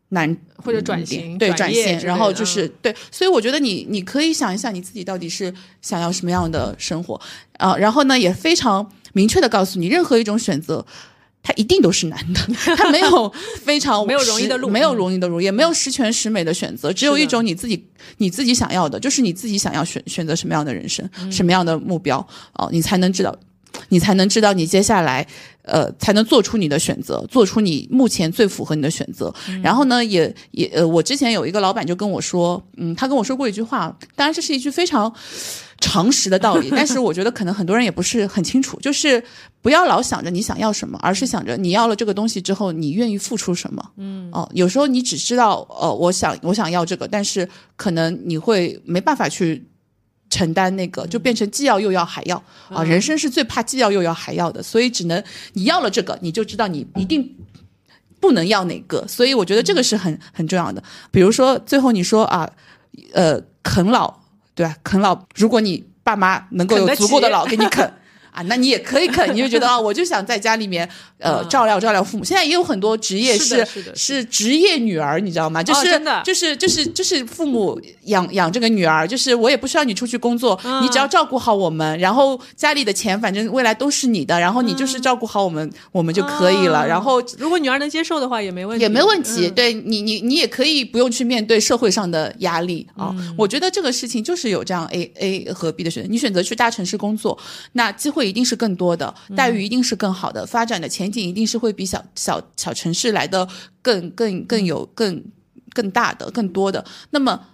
[0.09, 7.19] 难或者转型对转型，然后就是、对，所以我觉得你你可以想一下你自己到底是想要什么样的生活
[7.59, 10.85] 啊、然后呢也非常明确的告诉你，任何一种选择。
[11.47, 12.41] 它一定都是男的，
[12.77, 13.33] 他没有
[13.63, 14.69] 非常 没有容易的路。
[14.69, 21.31] 没有容易的路，也没有十全十美的选择，只有一种你自己你自己想要的，就是你自己想要选选择什么样的人生，嗯。
[21.31, 22.19] 什么样的目标
[22.55, 23.33] 哦，你才能知道，
[23.89, 25.27] 你才能知道你接下来
[25.63, 29.33] 呃才能做出你的选择，做出你目前最符合你的选择。
[29.49, 35.13] 嗯然后呢，也也呃，我之前有一个老板就跟我说，嗯，他跟我说过一句话，当然这是一句非常
[35.81, 39.23] 常识的道理，但是我觉得可能很多人也不是很清楚，就是
[39.61, 43.91] 不要老想着你想要什么，而是想着你要了这个东西之后，你愿意付出什么。
[43.97, 49.67] 嗯，哦，有时候你只知道，呃，我想我想要这个，但是可能你会没办法去。
[50.29, 57.37] 承担那个就变成既要又要还要啊，人生是最怕既要又要还要的，所以只能你要了这个，你就知道你一定
[58.21, 60.83] 不能要哪个，所以我觉得这个是很很重要的。
[61.11, 62.51] 比如说最后你说啊，
[63.13, 64.21] 呃，啃老，
[64.55, 64.77] 对吧？
[64.83, 67.93] 啃老，如果你爸妈能够有足够的老给你啃。
[68.37, 70.87] 啊，那你也可以啃，你就觉得啊，我就想在家里面
[71.19, 71.49] 呃嗯。
[71.49, 72.25] 照料照料父母。
[72.25, 75.63] 现在也有很多职业是的是职业女儿，你知道吗？
[75.63, 76.23] 就是、真的。
[76.23, 80.83] 就是就是就是父母养养这个女儿，就是我也不需要你出去工作，嗯。
[80.85, 86.87] 你只要照顾好我们，然后家里的钱反正未来都是你的，然后你就是照顾好我们，我们就可以了。
[86.87, 86.89] 嗯。
[86.89, 89.55] 然后如果女儿能接受的话，也没问题，也没问题，嗯。
[89.55, 93.35] 对你，你你也可以不用去面对社会上的压力啊、嗯。
[93.39, 97.39] 我觉得这个事情就是有这样 A A 和 B 的选择，你选择去大城市工作，
[97.73, 103.49] 那机会会一定是更多的，待遇一定是更好的，发展的前景一定是会比小小小城市来的
[103.81, 105.23] 更更更有更
[105.73, 106.85] 更大的更多的。
[107.11, 107.49] 那么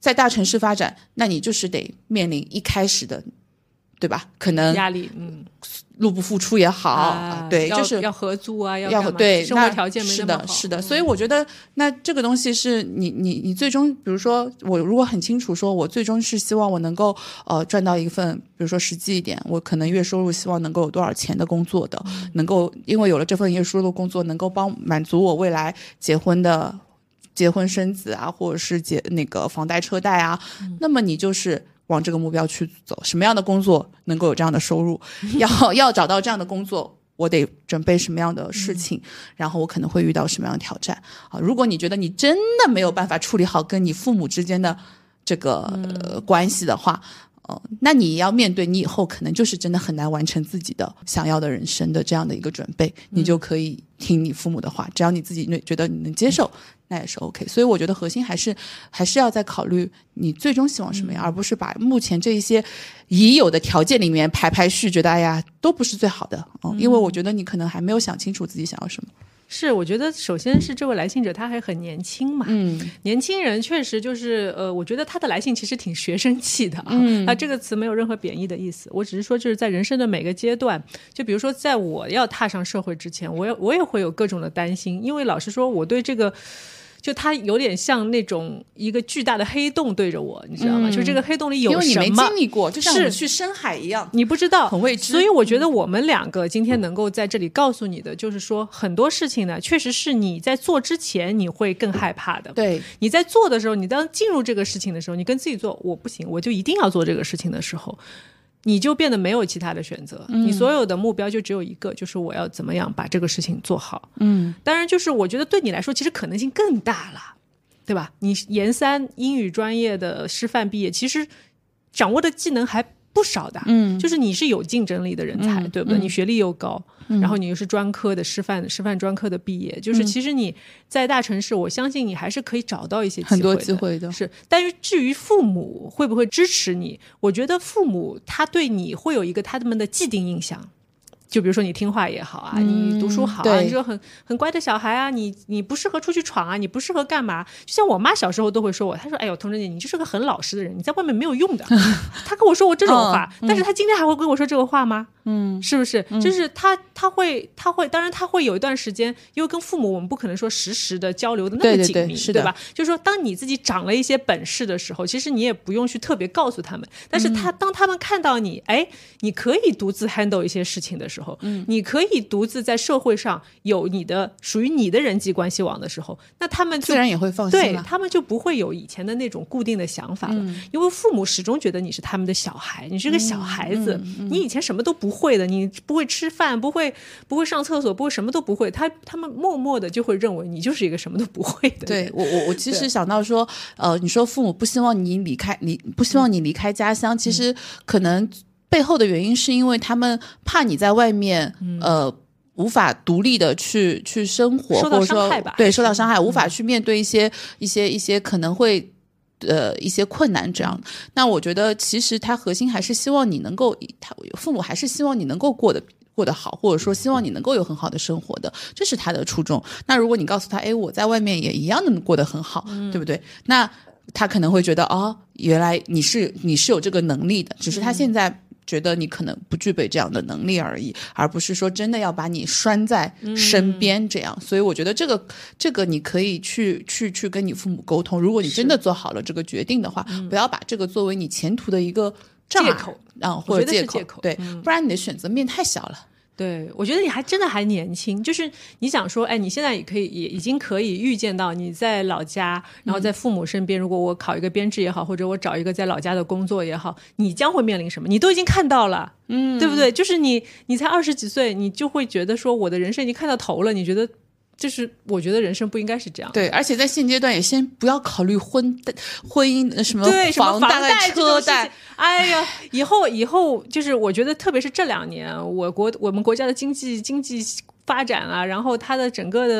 [0.00, 3.22] 在大城市发展，那你就是得面临一开始的，
[4.02, 4.24] 对吧？
[4.36, 5.44] 可能压力，嗯，
[5.98, 26.76] 入不敷出也好，啊对，就是要合租啊，要对，生活条件没是的，那么好，是的，嗯所以我觉得那这个东西是你你你最终，比如说我如果很清楚说，我最终是希望我能够呃赚到一份，比如说实际一点，我可能月收入希望能够有多少钱的工作的，嗯能够因为有了这份月收入工作，能够帮满足我未来结婚的。
[27.34, 32.98] 结婚生子啊，或者是结那个房贷车贷啊，嗯那么你就是往这个目标去走。
[33.04, 35.00] 什么样的工作能够有这样的收入？
[35.38, 39.00] 要 要找到这样的工作，我得准备什么样的事情，
[39.36, 41.38] 然后我可能会遇到什么样的挑战啊？
[41.38, 44.76] 如果你觉得你真的没有办法处理好跟你父母之间的
[45.24, 45.62] 这个、
[46.02, 47.00] 呃关系的话，
[47.42, 56.50] 哦、那你要面对你以后可能就是真的很难完成自己的想要的人生的这样的一个准备，你就可以听你父母的话，只要你自己觉得你能接受。
[56.92, 58.54] 那也是 OK，所以我觉得核心还是
[58.90, 62.62] 还是要在考虑你最终希望什么样，而不是把目前这一些
[63.08, 69.10] 已有的条件里面排排序，觉得哎呀都不是最好的，嗯，因为我觉得你可能还没有想清楚自己想要什么。
[69.54, 76.86] 是，我觉得首先是这位来信者他还很年轻嘛，嗯，年轻人确实就是呃，我觉得他的来信其实挺学生气的啊。
[76.88, 86.32] 嗯 那这个词没有任何贬义的意思，我只是说就是在人生的每个阶段，就比如说在我要踏上社会之前，我也我也会有各种的担心，因为老实说，我对这个。
[87.02, 90.88] 就它有点像那种一个巨大的黑洞对着我，你知道吗？
[90.88, 92.28] 就这个黑洞里有嗯因为你没什么？
[92.28, 94.08] 经，历过，就像去深海一样。
[94.12, 95.12] 你不知道，很未知。
[95.12, 102.52] 所以我觉得我们两个今天能够在这里告诉你的，就是说很多事情呢，确实是你在做之前你会更害怕的。
[102.52, 107.98] 对，你在做的时候，你当进入这个事情的时候，你跟自己做，我不行，我就一定要做这个事情的时候，
[108.64, 114.08] 你就变得没有其他的选择，嗯你所有的目标就只有一个，就是我要怎么样把这个事情做好。
[114.16, 117.20] 嗯，当然，就是我觉得对你来说，其实可能性更大了，
[117.84, 118.12] 对吧？
[118.20, 121.26] 你研三英语专业的师范毕业，其实
[121.92, 125.98] 掌握的技能还不少的，嗯就是你是有竞争力的人才，嗯对不对？
[125.98, 130.54] 嗯你学历又高，然后你又是专科的师范师范专科的毕业，就是其实你
[130.88, 134.10] 在大城市，我相信你还是可以找到一些很多机会的。
[134.12, 140.70] 是，但是至于父母会不会支持你，我觉得父母他对你会有一个他们的既定印象。
[141.32, 147.42] 就比如说你听话也好啊，你读书好啊，对你是个很很乖的小孩啊，你你不适合出去闯啊，你不适合干嘛？
[147.64, 151.64] 就像我妈小时候都会说我，她说：“哎呦，童真姐，你就是个很老实的人，你在外面没有用的。
[152.26, 155.06] ”她跟我说过这种话，但是她今天还会跟我说这个话吗？
[155.24, 156.04] 嗯，是不是？
[156.20, 162.54] 就是她她会她会，当然她会有一段时间，因为跟父母我们不可能说实时的交流的那么紧密，对吧？
[162.74, 166.86] 就是说，当你自己长了一些本事的时候，其实你也不用去特别告诉他们。
[167.08, 168.86] 但是他、当他们看到你，哎，
[169.20, 177.72] 你可以独自 handle 一些事情的时候，嗯，你可以独自在社会上有你的属于你的人际关系网的时候，那他们自然也会放心对。
[177.84, 186.92] 他们就不会有以前的那种固定的想法了，嗯因为父母始终觉得你是他们的小孩，你是个小孩子，嗯你以前什么都不会的，你不会吃饭，不会
[187.28, 191.86] 不会上厕所，不会什么都不会，他他们默默的就会认为你就是一个什么都不会的人。
[191.86, 198.28] 对我，我我其实想到说，呃，你说父母不希望你离开，离不希望你离开家乡，其嗯实可能
[198.72, 202.12] 背后的原因是因为他们怕你在外面，呃。
[202.54, 208.92] 无法独立的去去生活，嗯受到或者说伤害吧对受到伤害，无法去面对一些、一些一些可能会
[209.40, 210.78] 呃一些困难这样。
[210.84, 215.82] 嗯那我觉得其实他核心还是希望你能够，他父母还是希望你能够过得。
[216.14, 219.60] 过得好，或者说希望你能够有很好的生活的，这是他的初衷。
[219.86, 223.18] 那如果你告诉他，哎，我在外面也一样能过得很好，对不对？
[223.46, 223.68] 那
[224.12, 234.38] 他可能会觉得，哦，原来你是你是有这个能力的，只是他现在觉得你可能不具备这样的能力而已，而不是说真的要把你拴在身边这样。
[234.40, 235.26] 所以我觉得这个
[235.58, 242.14] 这个你可以去去去跟你父母沟通，如果你真的做好了这个决定的话，不要把这个作为你前途的一个
[242.48, 242.98] 障碍借口。
[243.20, 246.06] 啊，我或者借口对，不然你的选择面太小了。
[246.34, 258.08] 对，我觉得你还真的还年轻，就是你想说，哎，你现在也可以，也已经可以预见到你在老家，然后在父母身边，如果我考一个编制也好，或者我找一个在老家的工作也好，你将会面临什么？
[258.08, 259.92] 你都已经看到了，嗯，对不对？
[259.92, 264.08] 就是你，你才二十几岁，你就会觉得说，我的人生已经看到头了，你觉得？
[264.56, 268.80] 就是我觉得人生不应该是这样，对，而且在现阶段也先不要考虑婚
[269.28, 277.44] 婚姻什么对，什么房房贷车贷，哎呀，以后以后就是我觉得，特别是这两年，我国我们国家的经济经济。
[277.92, 279.54] 发展啊，然后它的整个的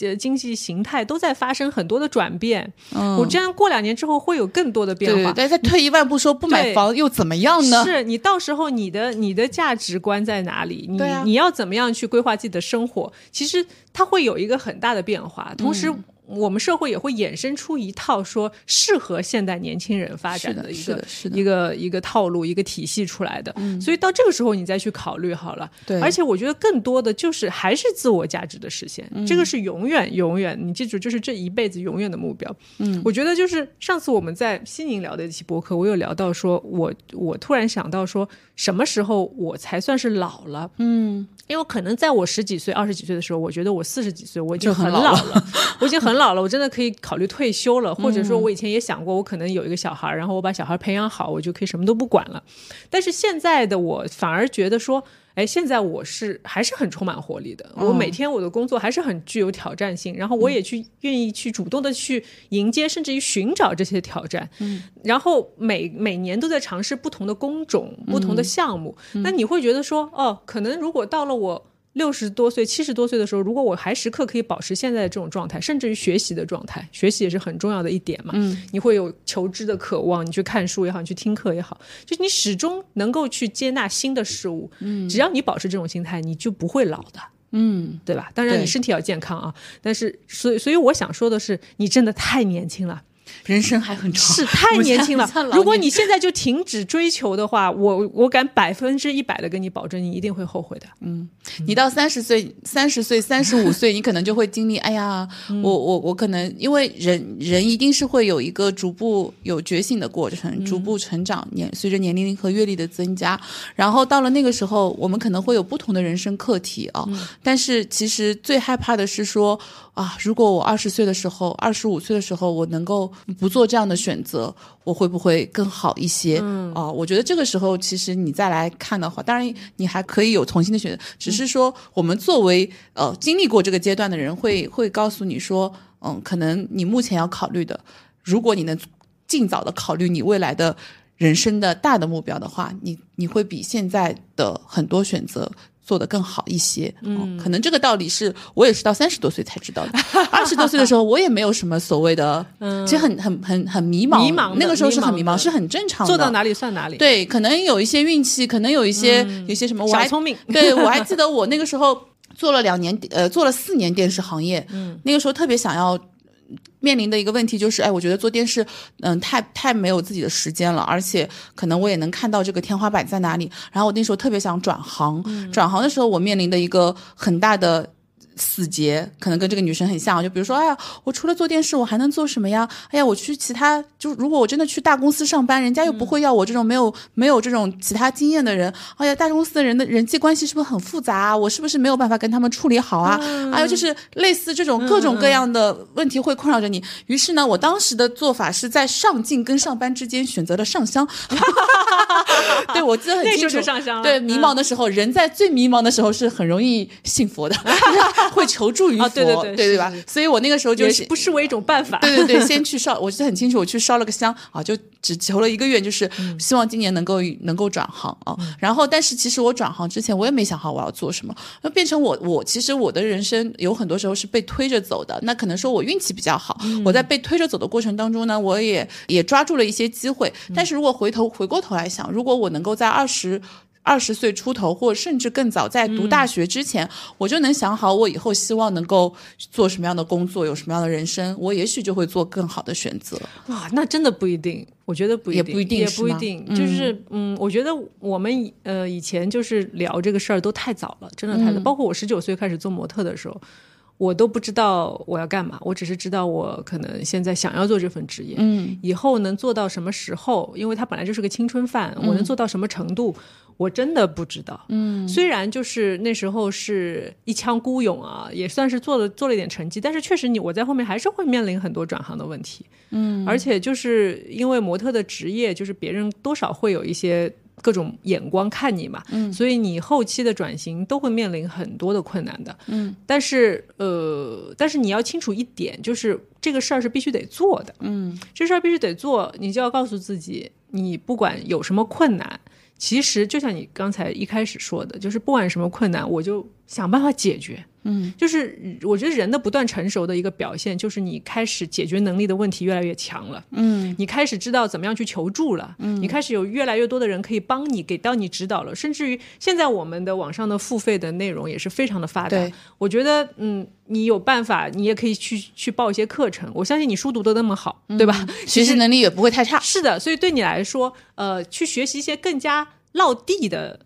[0.00, 2.72] 呃经济形态都在发生很多的转变。
[2.92, 5.32] 嗯我这样过两年之后会有更多的变化。
[5.32, 7.84] 对对，再退一万步说，不买房又怎么样呢？
[7.84, 10.88] 是你到时候你的你的价值观在哪里？
[10.90, 13.12] 你、啊你要怎么样去规划自己的生活？
[13.30, 15.88] 其实它会有一个很大的变化，同时。
[15.88, 25.70] 嗯我们社会也会衍生出一套说适合现代年轻人发展的一个一个一个套路一个体系出来的，所以到这个时候你再去考虑好了。
[25.86, 32.54] 对而且我觉得更多的就是还是自我价值的实现，嗯这个是永远永远，你记住，就是这一辈子永远的目标。
[32.78, 40.70] 嗯，我觉得就是上次我们在西宁聊的一期博客，我有聊到说，我我突然想到说，什么时候我才算是老了？
[40.78, 41.26] 嗯。
[41.46, 45.46] 因为可能在我十几岁、二十几岁的时候，我觉得我四十几岁，我已经很老了
[45.78, 52.42] 我已经很老了，我真的可以考虑退休了，或者说我以前也想过，我可能有一个小孩，然后我把小孩培养好，我就可以什么都不管了。
[52.90, 55.02] 但是现在的我反而觉得说，
[55.34, 71.66] 哎，现在我是还是很充满活力的，我每天我的工作还是很具有挑战性，然后我也去愿意去主动的去迎接，甚至于寻找这些挑战，嗯，然后每每年都在尝试不同的工种、不同的项目，那你会觉得说，哦，可能如果到了我。
[71.96, 78.32] 六十多岁、七十多岁的时候，如果我还时刻可以保持现在的这种状态，甚至于学习的状态，学习也是很重要的一点嘛。
[78.36, 84.70] 嗯，你会有求知的渴望，你去看书也好，你去听课也好，就是你始终能够去接纳新的事物。
[84.80, 87.20] 嗯，只要你保持这种心态，你就不会老的。
[87.52, 88.30] 嗯，对吧？
[88.34, 93.02] 当然你身体要健康啊，但是所以所以我想说的是，你真的太年轻了。
[93.44, 95.28] 人生还很长，是太年轻了。
[95.52, 100.86] 如果你现在就停止追求的话，我我敢百分之一百的跟你保证，你一定会后悔的。
[101.00, 101.28] 嗯
[101.66, 105.62] 你到三十岁、三十岁、三十五岁，你可能就会经历，哎呀， 嗯。
[105.62, 110.64] 我我我可能因为人人一定是会有一个逐步有觉醒的过程，嗯。
[110.64, 113.40] 逐步成长，年随着年龄和阅历的增加，
[113.74, 117.04] 然后到了那个时候，我们可能会有不同的人生课题啊。
[117.08, 117.26] 嗯。
[117.42, 119.58] 但是其实最害怕的是说
[119.96, 126.38] 啊，如果我二十岁的时候、二十五岁的时候，我能够不做这样的选择，我会不会更好一些？
[126.42, 137.80] 嗯啊，我觉得这个时候其实你再来看的话，当然你还可以有重新的选择，只是说我们作为呃经历过这个阶段的人会，会告诉你说，嗯，可能你目前要考虑的，
[138.22, 138.78] 如果你能
[139.26, 140.76] 尽早的考虑你未来的
[141.16, 145.50] 人生的大的目标的话，你你会比现在的很多选择。
[145.86, 149.92] 做得更好一些，嗯、可能这个道理是我也是到三十多岁才知道的。
[150.32, 152.44] 二十多岁的时候，我也没有什么所谓的，
[152.84, 156.08] 其实很很很很迷茫，迷茫那个时候是很迷茫，迷茫是很正常的。
[156.12, 156.96] 做到哪里算哪里。
[156.96, 161.96] 对，可能有一些运气，可能有一些、有一些什么，我还小聪明 对我还记得我那个时候
[162.34, 165.96] 做了两年，呃，做了四年电视行业，嗯，那个时候特别想要。
[166.80, 168.66] 面临的一个问题就是，哎，我觉得做电视，
[169.00, 173.50] 嗯，太太没有自己的时间了，而且可能我也能看到这个天花板在哪里。
[173.72, 177.88] 然后我那时候特别想转行，转行的时候我面临的一个很大的。
[178.36, 182.68] 死结可能跟这个女生很像，就比如说，哎呀，我除了做电视，我还能做什么呀？
[182.90, 188.72] 哎呀，我去其他，就如果我真的去大公司上班，人家又不会要我这种没有没有这种其他经验的人。
[188.96, 191.36] 哎呀，大公司的人的人际关系是不是很复杂啊？
[191.36, 193.18] 我是不是没有办法跟他们处理好啊？
[193.52, 196.82] 还有就是类似这种各种各样的问题会困扰着你。
[197.06, 201.06] 于是呢，我当时的做法是在上进跟上班之间选择了上香。
[202.74, 203.56] 对，我记得很清楚。
[203.56, 207.56] 就上香对，嗯迷茫的时候，人在最迷茫的时候是很容易信佛的，
[208.34, 209.92] 会求助于佛，啊对对对对吧？
[210.06, 211.98] 所以我那个时候就是不失为一种办法。
[212.02, 218.36] 对对对，先去烧，我记得很清楚，我去烧了个香啊，就只求了一个愿，就是希望今年能够能够转行啊。
[218.58, 225.18] 然后，但是其实我转行之前，我也没想好我要做什么，那变成我我其实我的人生有很多时候是被推着走的。
[225.22, 230.32] 那可能说我运气比较好，我在被推着走的过程当中呢，我也也抓住了一些机会。
[230.54, 233.40] 但是如果回头回过头来想，如果我能够在二十。
[233.86, 243.16] 二十岁出头，或甚至更早，在读大学之前，我就能想好我以后希望能够做什么样的工作，有什么样的人生，我也许就会做更好的选择。
[243.46, 246.44] 哇，那真的不一定，我觉得不一定，也不一定也不一定。
[246.52, 247.70] 就是嗯，我觉得
[248.00, 251.60] 我们呃以前就是聊这个事儿都太早了，真的太早。
[251.60, 253.40] 包括我十九岁开始做模特的时候。
[253.98, 263.16] 我都不知道我要干嘛，我只是知道我可能现在想要做这份职业，嗯，以后能做到什么时候，因为它本来就是个青春饭，我能做到什么程度，
[263.56, 277.32] 我真的不知道，嗯，虽然就是那时候是一腔孤勇啊，也算是做了做了一点成绩，但是确实你我在后面还是会面临很多转行的问题，嗯，而且就是因为模特的职业，就是别人多少会有一些。
[277.62, 292.38] 各种眼光看你嘛，嗯，所以你后期的转型都会面临很多的困难的，嗯，但是呃，但是你要清楚一点，就是这个事儿是必须得做的，嗯，这事儿必须得做，你就要告诉自己，你不管有什么困难，
[292.78, 297.64] 其实就像你刚才一开始说的，就是不管什么困难，我就想办法解决。
[297.88, 303.44] 嗯，就是我觉得人的不断成熟的一个表现，就是你开始解决能力的问题越来越强了。
[303.52, 305.76] 嗯，你开始知道怎么样去求助了。
[305.78, 308.74] 嗯，你开始有越来越多的人可以帮你，给到你指导了。
[308.74, 312.52] 甚至于现在我们的网上的付费的内容也是非常的发达对。
[312.78, 316.50] 我觉得，嗯，你有办法，你也可以去去报一些课程。
[316.52, 318.26] 我相信你书读的那么好，对吧？
[318.48, 319.60] 学习能力也不会太差。
[319.60, 323.78] 是的，所以对你来说，呃，去学习一些更加落地的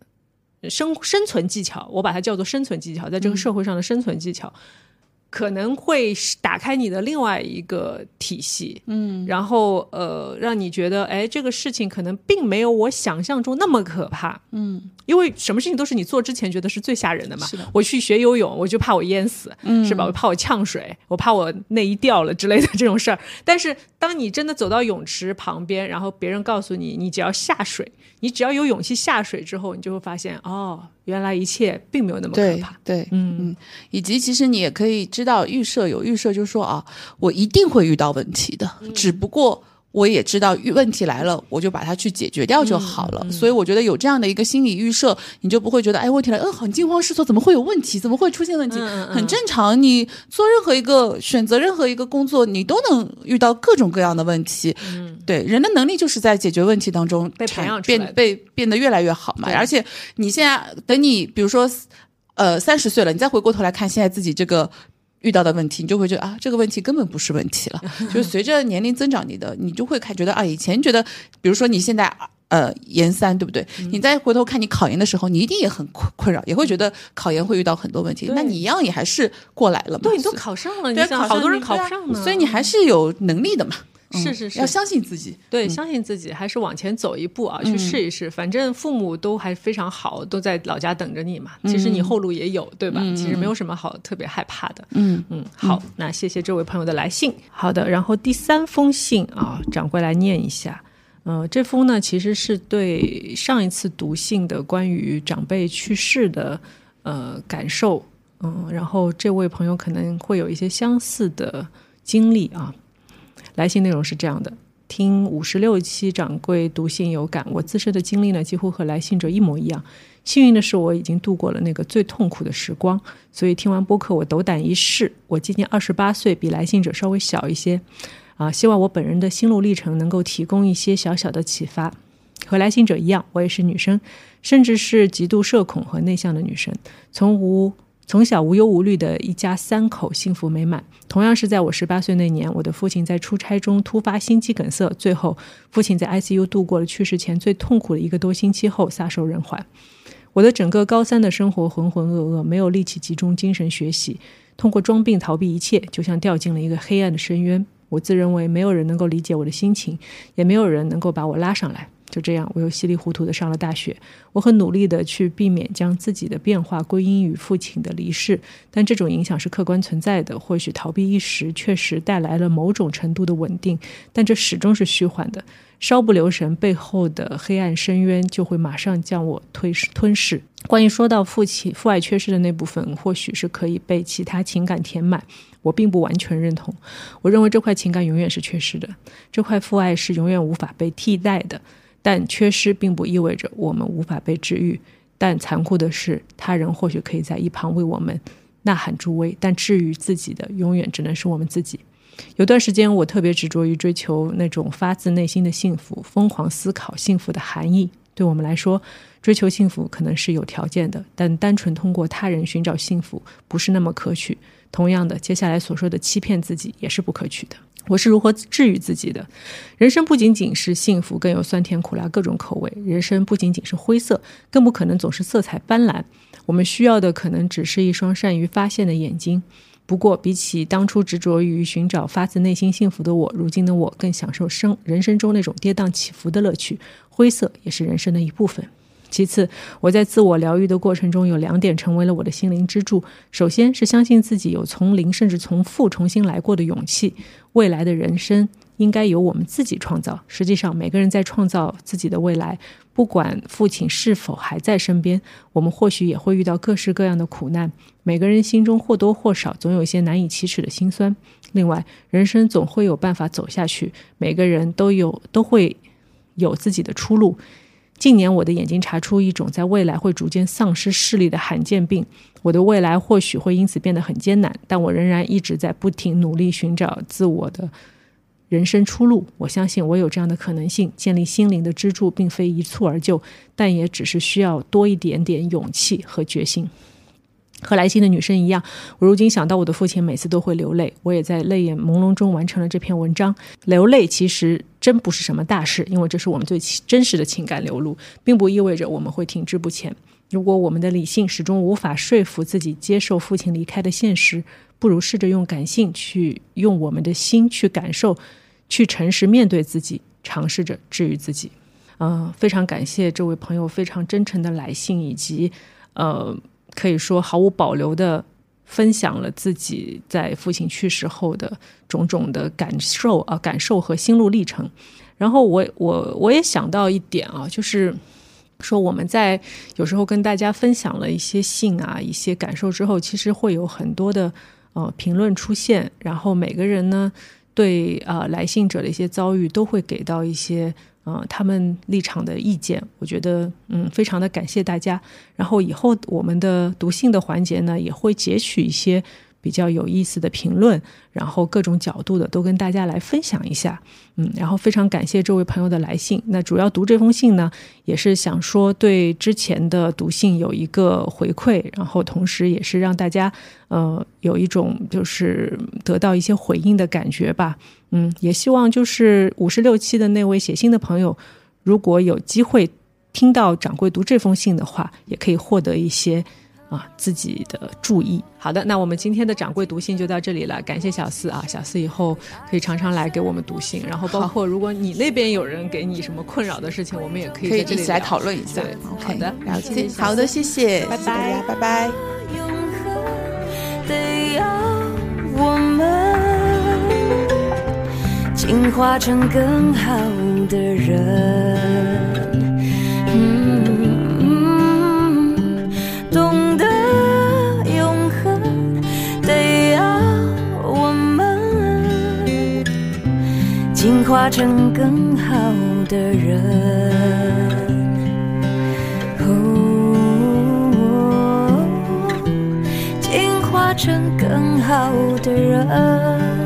[0.68, 4.52] 生生存技巧，我把它叫做生存技巧，在这个社会上的生存技巧，
[5.30, 17.68] 可能会打开你的另外一个体系，嗯，然后呃，让你觉得，哎，这个事情可能并没有我想象中那么可怕，嗯，因为什么事情都是你做之前觉得是最吓人的嘛，是的。
[17.72, 19.84] 我去学游泳，我就怕我淹死，嗯。
[19.84, 20.04] 是吧？
[20.04, 23.18] 我怕我呛水，我怕我内衣掉了之类的这种事儿。
[23.44, 32.76] 但是当你真的走到泳池旁边，然后别人告诉你，你只要下水，你只要有勇气下水之后，你就会发现，哦，原来一切并没有那么可怕。
[32.84, 33.56] 对，嗯嗯，
[33.90, 36.84] 以及其实你也可以知道预设有预设，就是说啊，
[37.18, 39.62] 我一定会遇到问题的，只不过。
[39.92, 43.26] 我也知道遇问题来了，我就把它去解决掉就好了。
[43.30, 47.98] 所以我觉得有这样的一个心理预设，你就不会觉得哎问题来，嗯，很惊慌失措，怎么会有问题？
[47.98, 48.78] 怎么会出现问题？
[49.12, 49.80] 很正常。
[49.82, 54.74] 你做任何一个选择，任何一个工作，你都能遇到各种各样的问题。
[55.26, 59.48] 对，人的能力就是在解决问题当中被培养出来变被变得越来越好嘛。
[59.52, 59.84] 而且
[60.16, 61.68] 你现在等你比如说
[62.34, 64.70] 呃三十岁了，你再回过头来看现在自己这个。
[65.20, 67.80] 遇到的问题，你就会觉得啊，这个问题根本不是问题了。
[68.12, 71.02] 就是随着年龄增长，你的你就会看觉得啊，以前觉得，
[71.40, 72.10] 比如说你现在
[72.48, 73.66] 呃研三，对不对？
[73.78, 78.30] 嗯你再回头看你考研的时候，你一定也很困困扰，也会觉得考研会遇到很多问题。
[78.34, 80.00] 那你一样也还是过来了嘛？
[80.02, 83.74] 对，你都考上了，好多人考不上呢，所以你还是有能力的嘛。
[84.12, 85.36] 嗯是是是要相信自己。
[85.48, 88.28] 对，相信自己，还是往前走一步啊，去试一试。
[88.28, 91.52] 反正父母都还非常好，都在老家等着你嘛。
[91.64, 93.00] 其实你后路也有，对吧？
[93.14, 94.84] 其实没有什么好特别害怕的。
[94.90, 97.32] 嗯嗯，好，那谢谢这位朋友的来信。
[97.50, 100.82] 好的，然后第三封信啊，掌柜来念一下。
[101.22, 106.58] 呃，这封呢其实是对上一次读信的关于长辈去世的
[107.04, 108.04] 呃感受，
[108.40, 111.64] 嗯，然后这位朋友可能会有一些相似的
[112.02, 112.74] 经历啊。
[113.54, 114.52] 来信内容是这样的：
[114.88, 119.82] 听五十六期掌柜读信有感，我自身的经历呢几乎和来信者一模一样。
[120.24, 123.00] 幸运的是，我已经度过了那个最痛苦的时光，
[123.32, 125.10] 所以听完播客，我斗胆一试。
[125.26, 127.80] 我今年二十八岁，比来信者稍微小一些，
[128.36, 131.92] 啊，希望我本人的心路历程能够提供一些小小的启发。
[132.46, 134.00] 和来信者一样，我也是女生，
[134.42, 136.74] 甚至是极度社恐和内向的女生。
[137.12, 137.72] 从无
[138.10, 140.82] 从小无忧无虑的一家三口，幸福美满。
[141.06, 145.38] 同样是在我十八岁那年，我的父亲在出差中突发心肌梗塞，最后
[145.70, 149.64] 父亲在 ICU 度过了去世前最痛苦的一个多星期后撒手人寰。
[150.32, 154.18] 我的整个高三的生活浑浑噩噩，没有力气集中精神学习，
[154.56, 157.64] 通过装病逃避一切，就像掉进了一个黑暗的深渊。
[157.90, 159.96] 我自认为没有人能够理解我的心情，
[160.34, 161.88] 也没有人能够把我拉上来。
[162.10, 163.96] 就这样，我又稀里糊涂的上了大学。
[164.32, 168.38] 我很努力的去避免将自己的变化归因于父亲的离世，
[168.70, 170.38] 但这种影响是客观存在的。
[170.38, 173.78] 或许逃避一时，确实带来了某种程度的稳定，
[174.12, 175.42] 但这始终是虚幻的。
[175.78, 180.42] 稍不留神，背后的黑暗深渊就会马上将我推吞噬。
[180.66, 185.24] 关于说到父亲父爱缺失的那部分，或许是可以被其他情感填满，
[185.62, 186.74] 我并不完全认同。
[187.22, 188.86] 我认为这块情感永远是缺失的，
[189.32, 191.58] 这块父爱是永远无法被替代的。
[192.02, 194.80] 但缺失并不意味着我们无法被治愈。
[195.18, 198.18] 但残酷的是，他人或许可以在一旁为我们
[198.62, 201.78] 呐喊助威，但治愈自己的永远只能是我们自己。
[202.36, 207.90] 有段时间，我特别执着于追求那种发自内心的幸福，疯狂思考幸福的含义。
[208.14, 208.80] 对我们来说，
[209.22, 214.36] 追求幸福可能是有条件的，但单纯通过他人寻找幸福不是那么可取。
[214.72, 217.56] 同样的，接下来所说的欺骗自己也是不可取的。
[217.90, 219.26] 我是如何治愈自己的？
[219.76, 222.72] 人生不仅仅是幸福，更有酸甜苦辣各种口味。
[222.86, 226.04] 人生不仅仅是灰色，更不可能总是色彩斑斓。
[226.46, 229.42] 我们需要的可能只是一双善于发现的眼睛。
[229.86, 236.78] 不过，比起当初执着于寻找发自内心幸福的我，如今的我更享受生人生中那种跌宕起伏的乐趣。
[237.08, 238.64] 灰色也是人生的一部分。
[239.10, 239.48] 其次，
[239.80, 243.02] 我在自我疗愈的过程中有两点成为了我的心灵支柱。
[243.30, 247.14] 首先是相信自己有从零甚至从负重新来过的勇气。
[247.54, 250.20] 未来的人生应该由我们自己创造。
[250.28, 252.58] 实际上，每个人在创造自己的未来。
[252.92, 255.20] 不管父亲是否还在身边，
[255.52, 257.72] 我们或许也会遇到各式各样的苦难。
[258.02, 261.14] 每个人心中或多或少总有一些难以启齿的心酸。
[261.52, 263.92] 另外，人生总会有办法走下去。
[264.18, 265.76] 每个人都有都会
[266.34, 267.36] 有自己的出路。
[268.00, 272.04] 近年我的眼睛查出一种在未来会逐渐丧失视力的罕见病，
[272.40, 277.68] 我的未来或许会因此变得很艰难，但我仍然一直在不停努力寻找自我的
[278.48, 279.26] 人生出路。
[279.36, 280.90] 我相信我有这样的可能性。
[280.96, 283.20] 建立心灵的支柱并非一蹴而就，
[283.54, 286.68] 但也只是需要多一点点勇气和决心。
[287.62, 288.62] 和来信的女生一样，
[288.98, 290.92] 我如今想到我的父亲，每次都会流泪。
[291.02, 293.34] 我也在泪眼朦胧中完成了这篇文章。
[293.66, 299.94] 流泪其实真不是什么大事，因为这是我们最真实的情感流露，并不意味着我们会停滞不前。
[300.30, 304.42] 如果我们的理性始终无法说服自己接受父亲离开的现实，
[304.78, 308.16] 不如试着用感性去用我们的心去感受，
[308.68, 311.50] 去诚实面对自己，尝试着治愈自己。
[311.98, 315.52] 嗯，非常感谢这位朋友非常真诚的来信，以及
[315.92, 316.34] 呃。
[316.74, 318.24] 可以说毫无保留的
[318.64, 321.58] 分享了自己在父亲去世后的
[321.88, 324.70] 种种的感受啊，感受和心路历程。
[325.16, 327.94] 然后我我我也想到一点啊，就是
[328.60, 329.40] 说我们在
[329.76, 334.32] 有时候跟大家分享了一些信啊、一些感受之后，其实会有很多的
[334.72, 337.12] 呃评论出现，然后每个人呢
[337.52, 340.74] 对啊来信者的一些遭遇都会给到一些。
[341.10, 345.00] 呃，他们立场的意见，我觉得嗯，非常的感谢大家。
[345.34, 349.02] 然后以后我们的读信的环节呢，也会截取一些。
[349.42, 350.78] 比较有意思的评论，
[351.12, 353.80] 然后各种角度的都跟大家来分享一下，
[354.16, 356.22] 嗯，然后非常感谢这位朋友的来信。
[356.26, 357.50] 那主要读这封信呢，
[357.86, 363.32] 也是想说对之前的读信有一个回馈，然后同时也是让大家
[363.68, 367.56] 呃有一种就是得到一些回应的感觉吧，
[367.90, 371.16] 嗯，也希望就是五十六期的那位写信的朋友，
[371.62, 372.70] 如果有机会
[373.12, 376.24] 听到掌柜读这封信的话，也可以获得一些。
[376.70, 378.22] 啊，自己的注意。
[378.38, 380.62] 好的，那我们今天的掌柜读信就到这里了。
[380.62, 382.16] 感谢小四啊，小四以后
[382.48, 383.82] 可以常常来给我们读信。
[383.88, 388.62] 然后包括如果你那边有人给你什么困扰的事情，我们也可以可以一起来讨论一下。
[388.62, 389.88] 对，好的，了解。
[389.98, 391.90] 好的，谢谢，拜拜，拜拜。
[398.50, 399.96] 进化成更好
[400.48, 400.98] 的人。
[406.10, 406.64] 懂得
[407.76, 408.82] 永恒，
[409.22, 410.00] 对呀，
[410.64, 411.38] 我们
[413.72, 415.32] 进化成更好
[415.88, 416.42] 的人，
[423.00, 424.90] 进化成更好
[425.22, 426.39] 的人。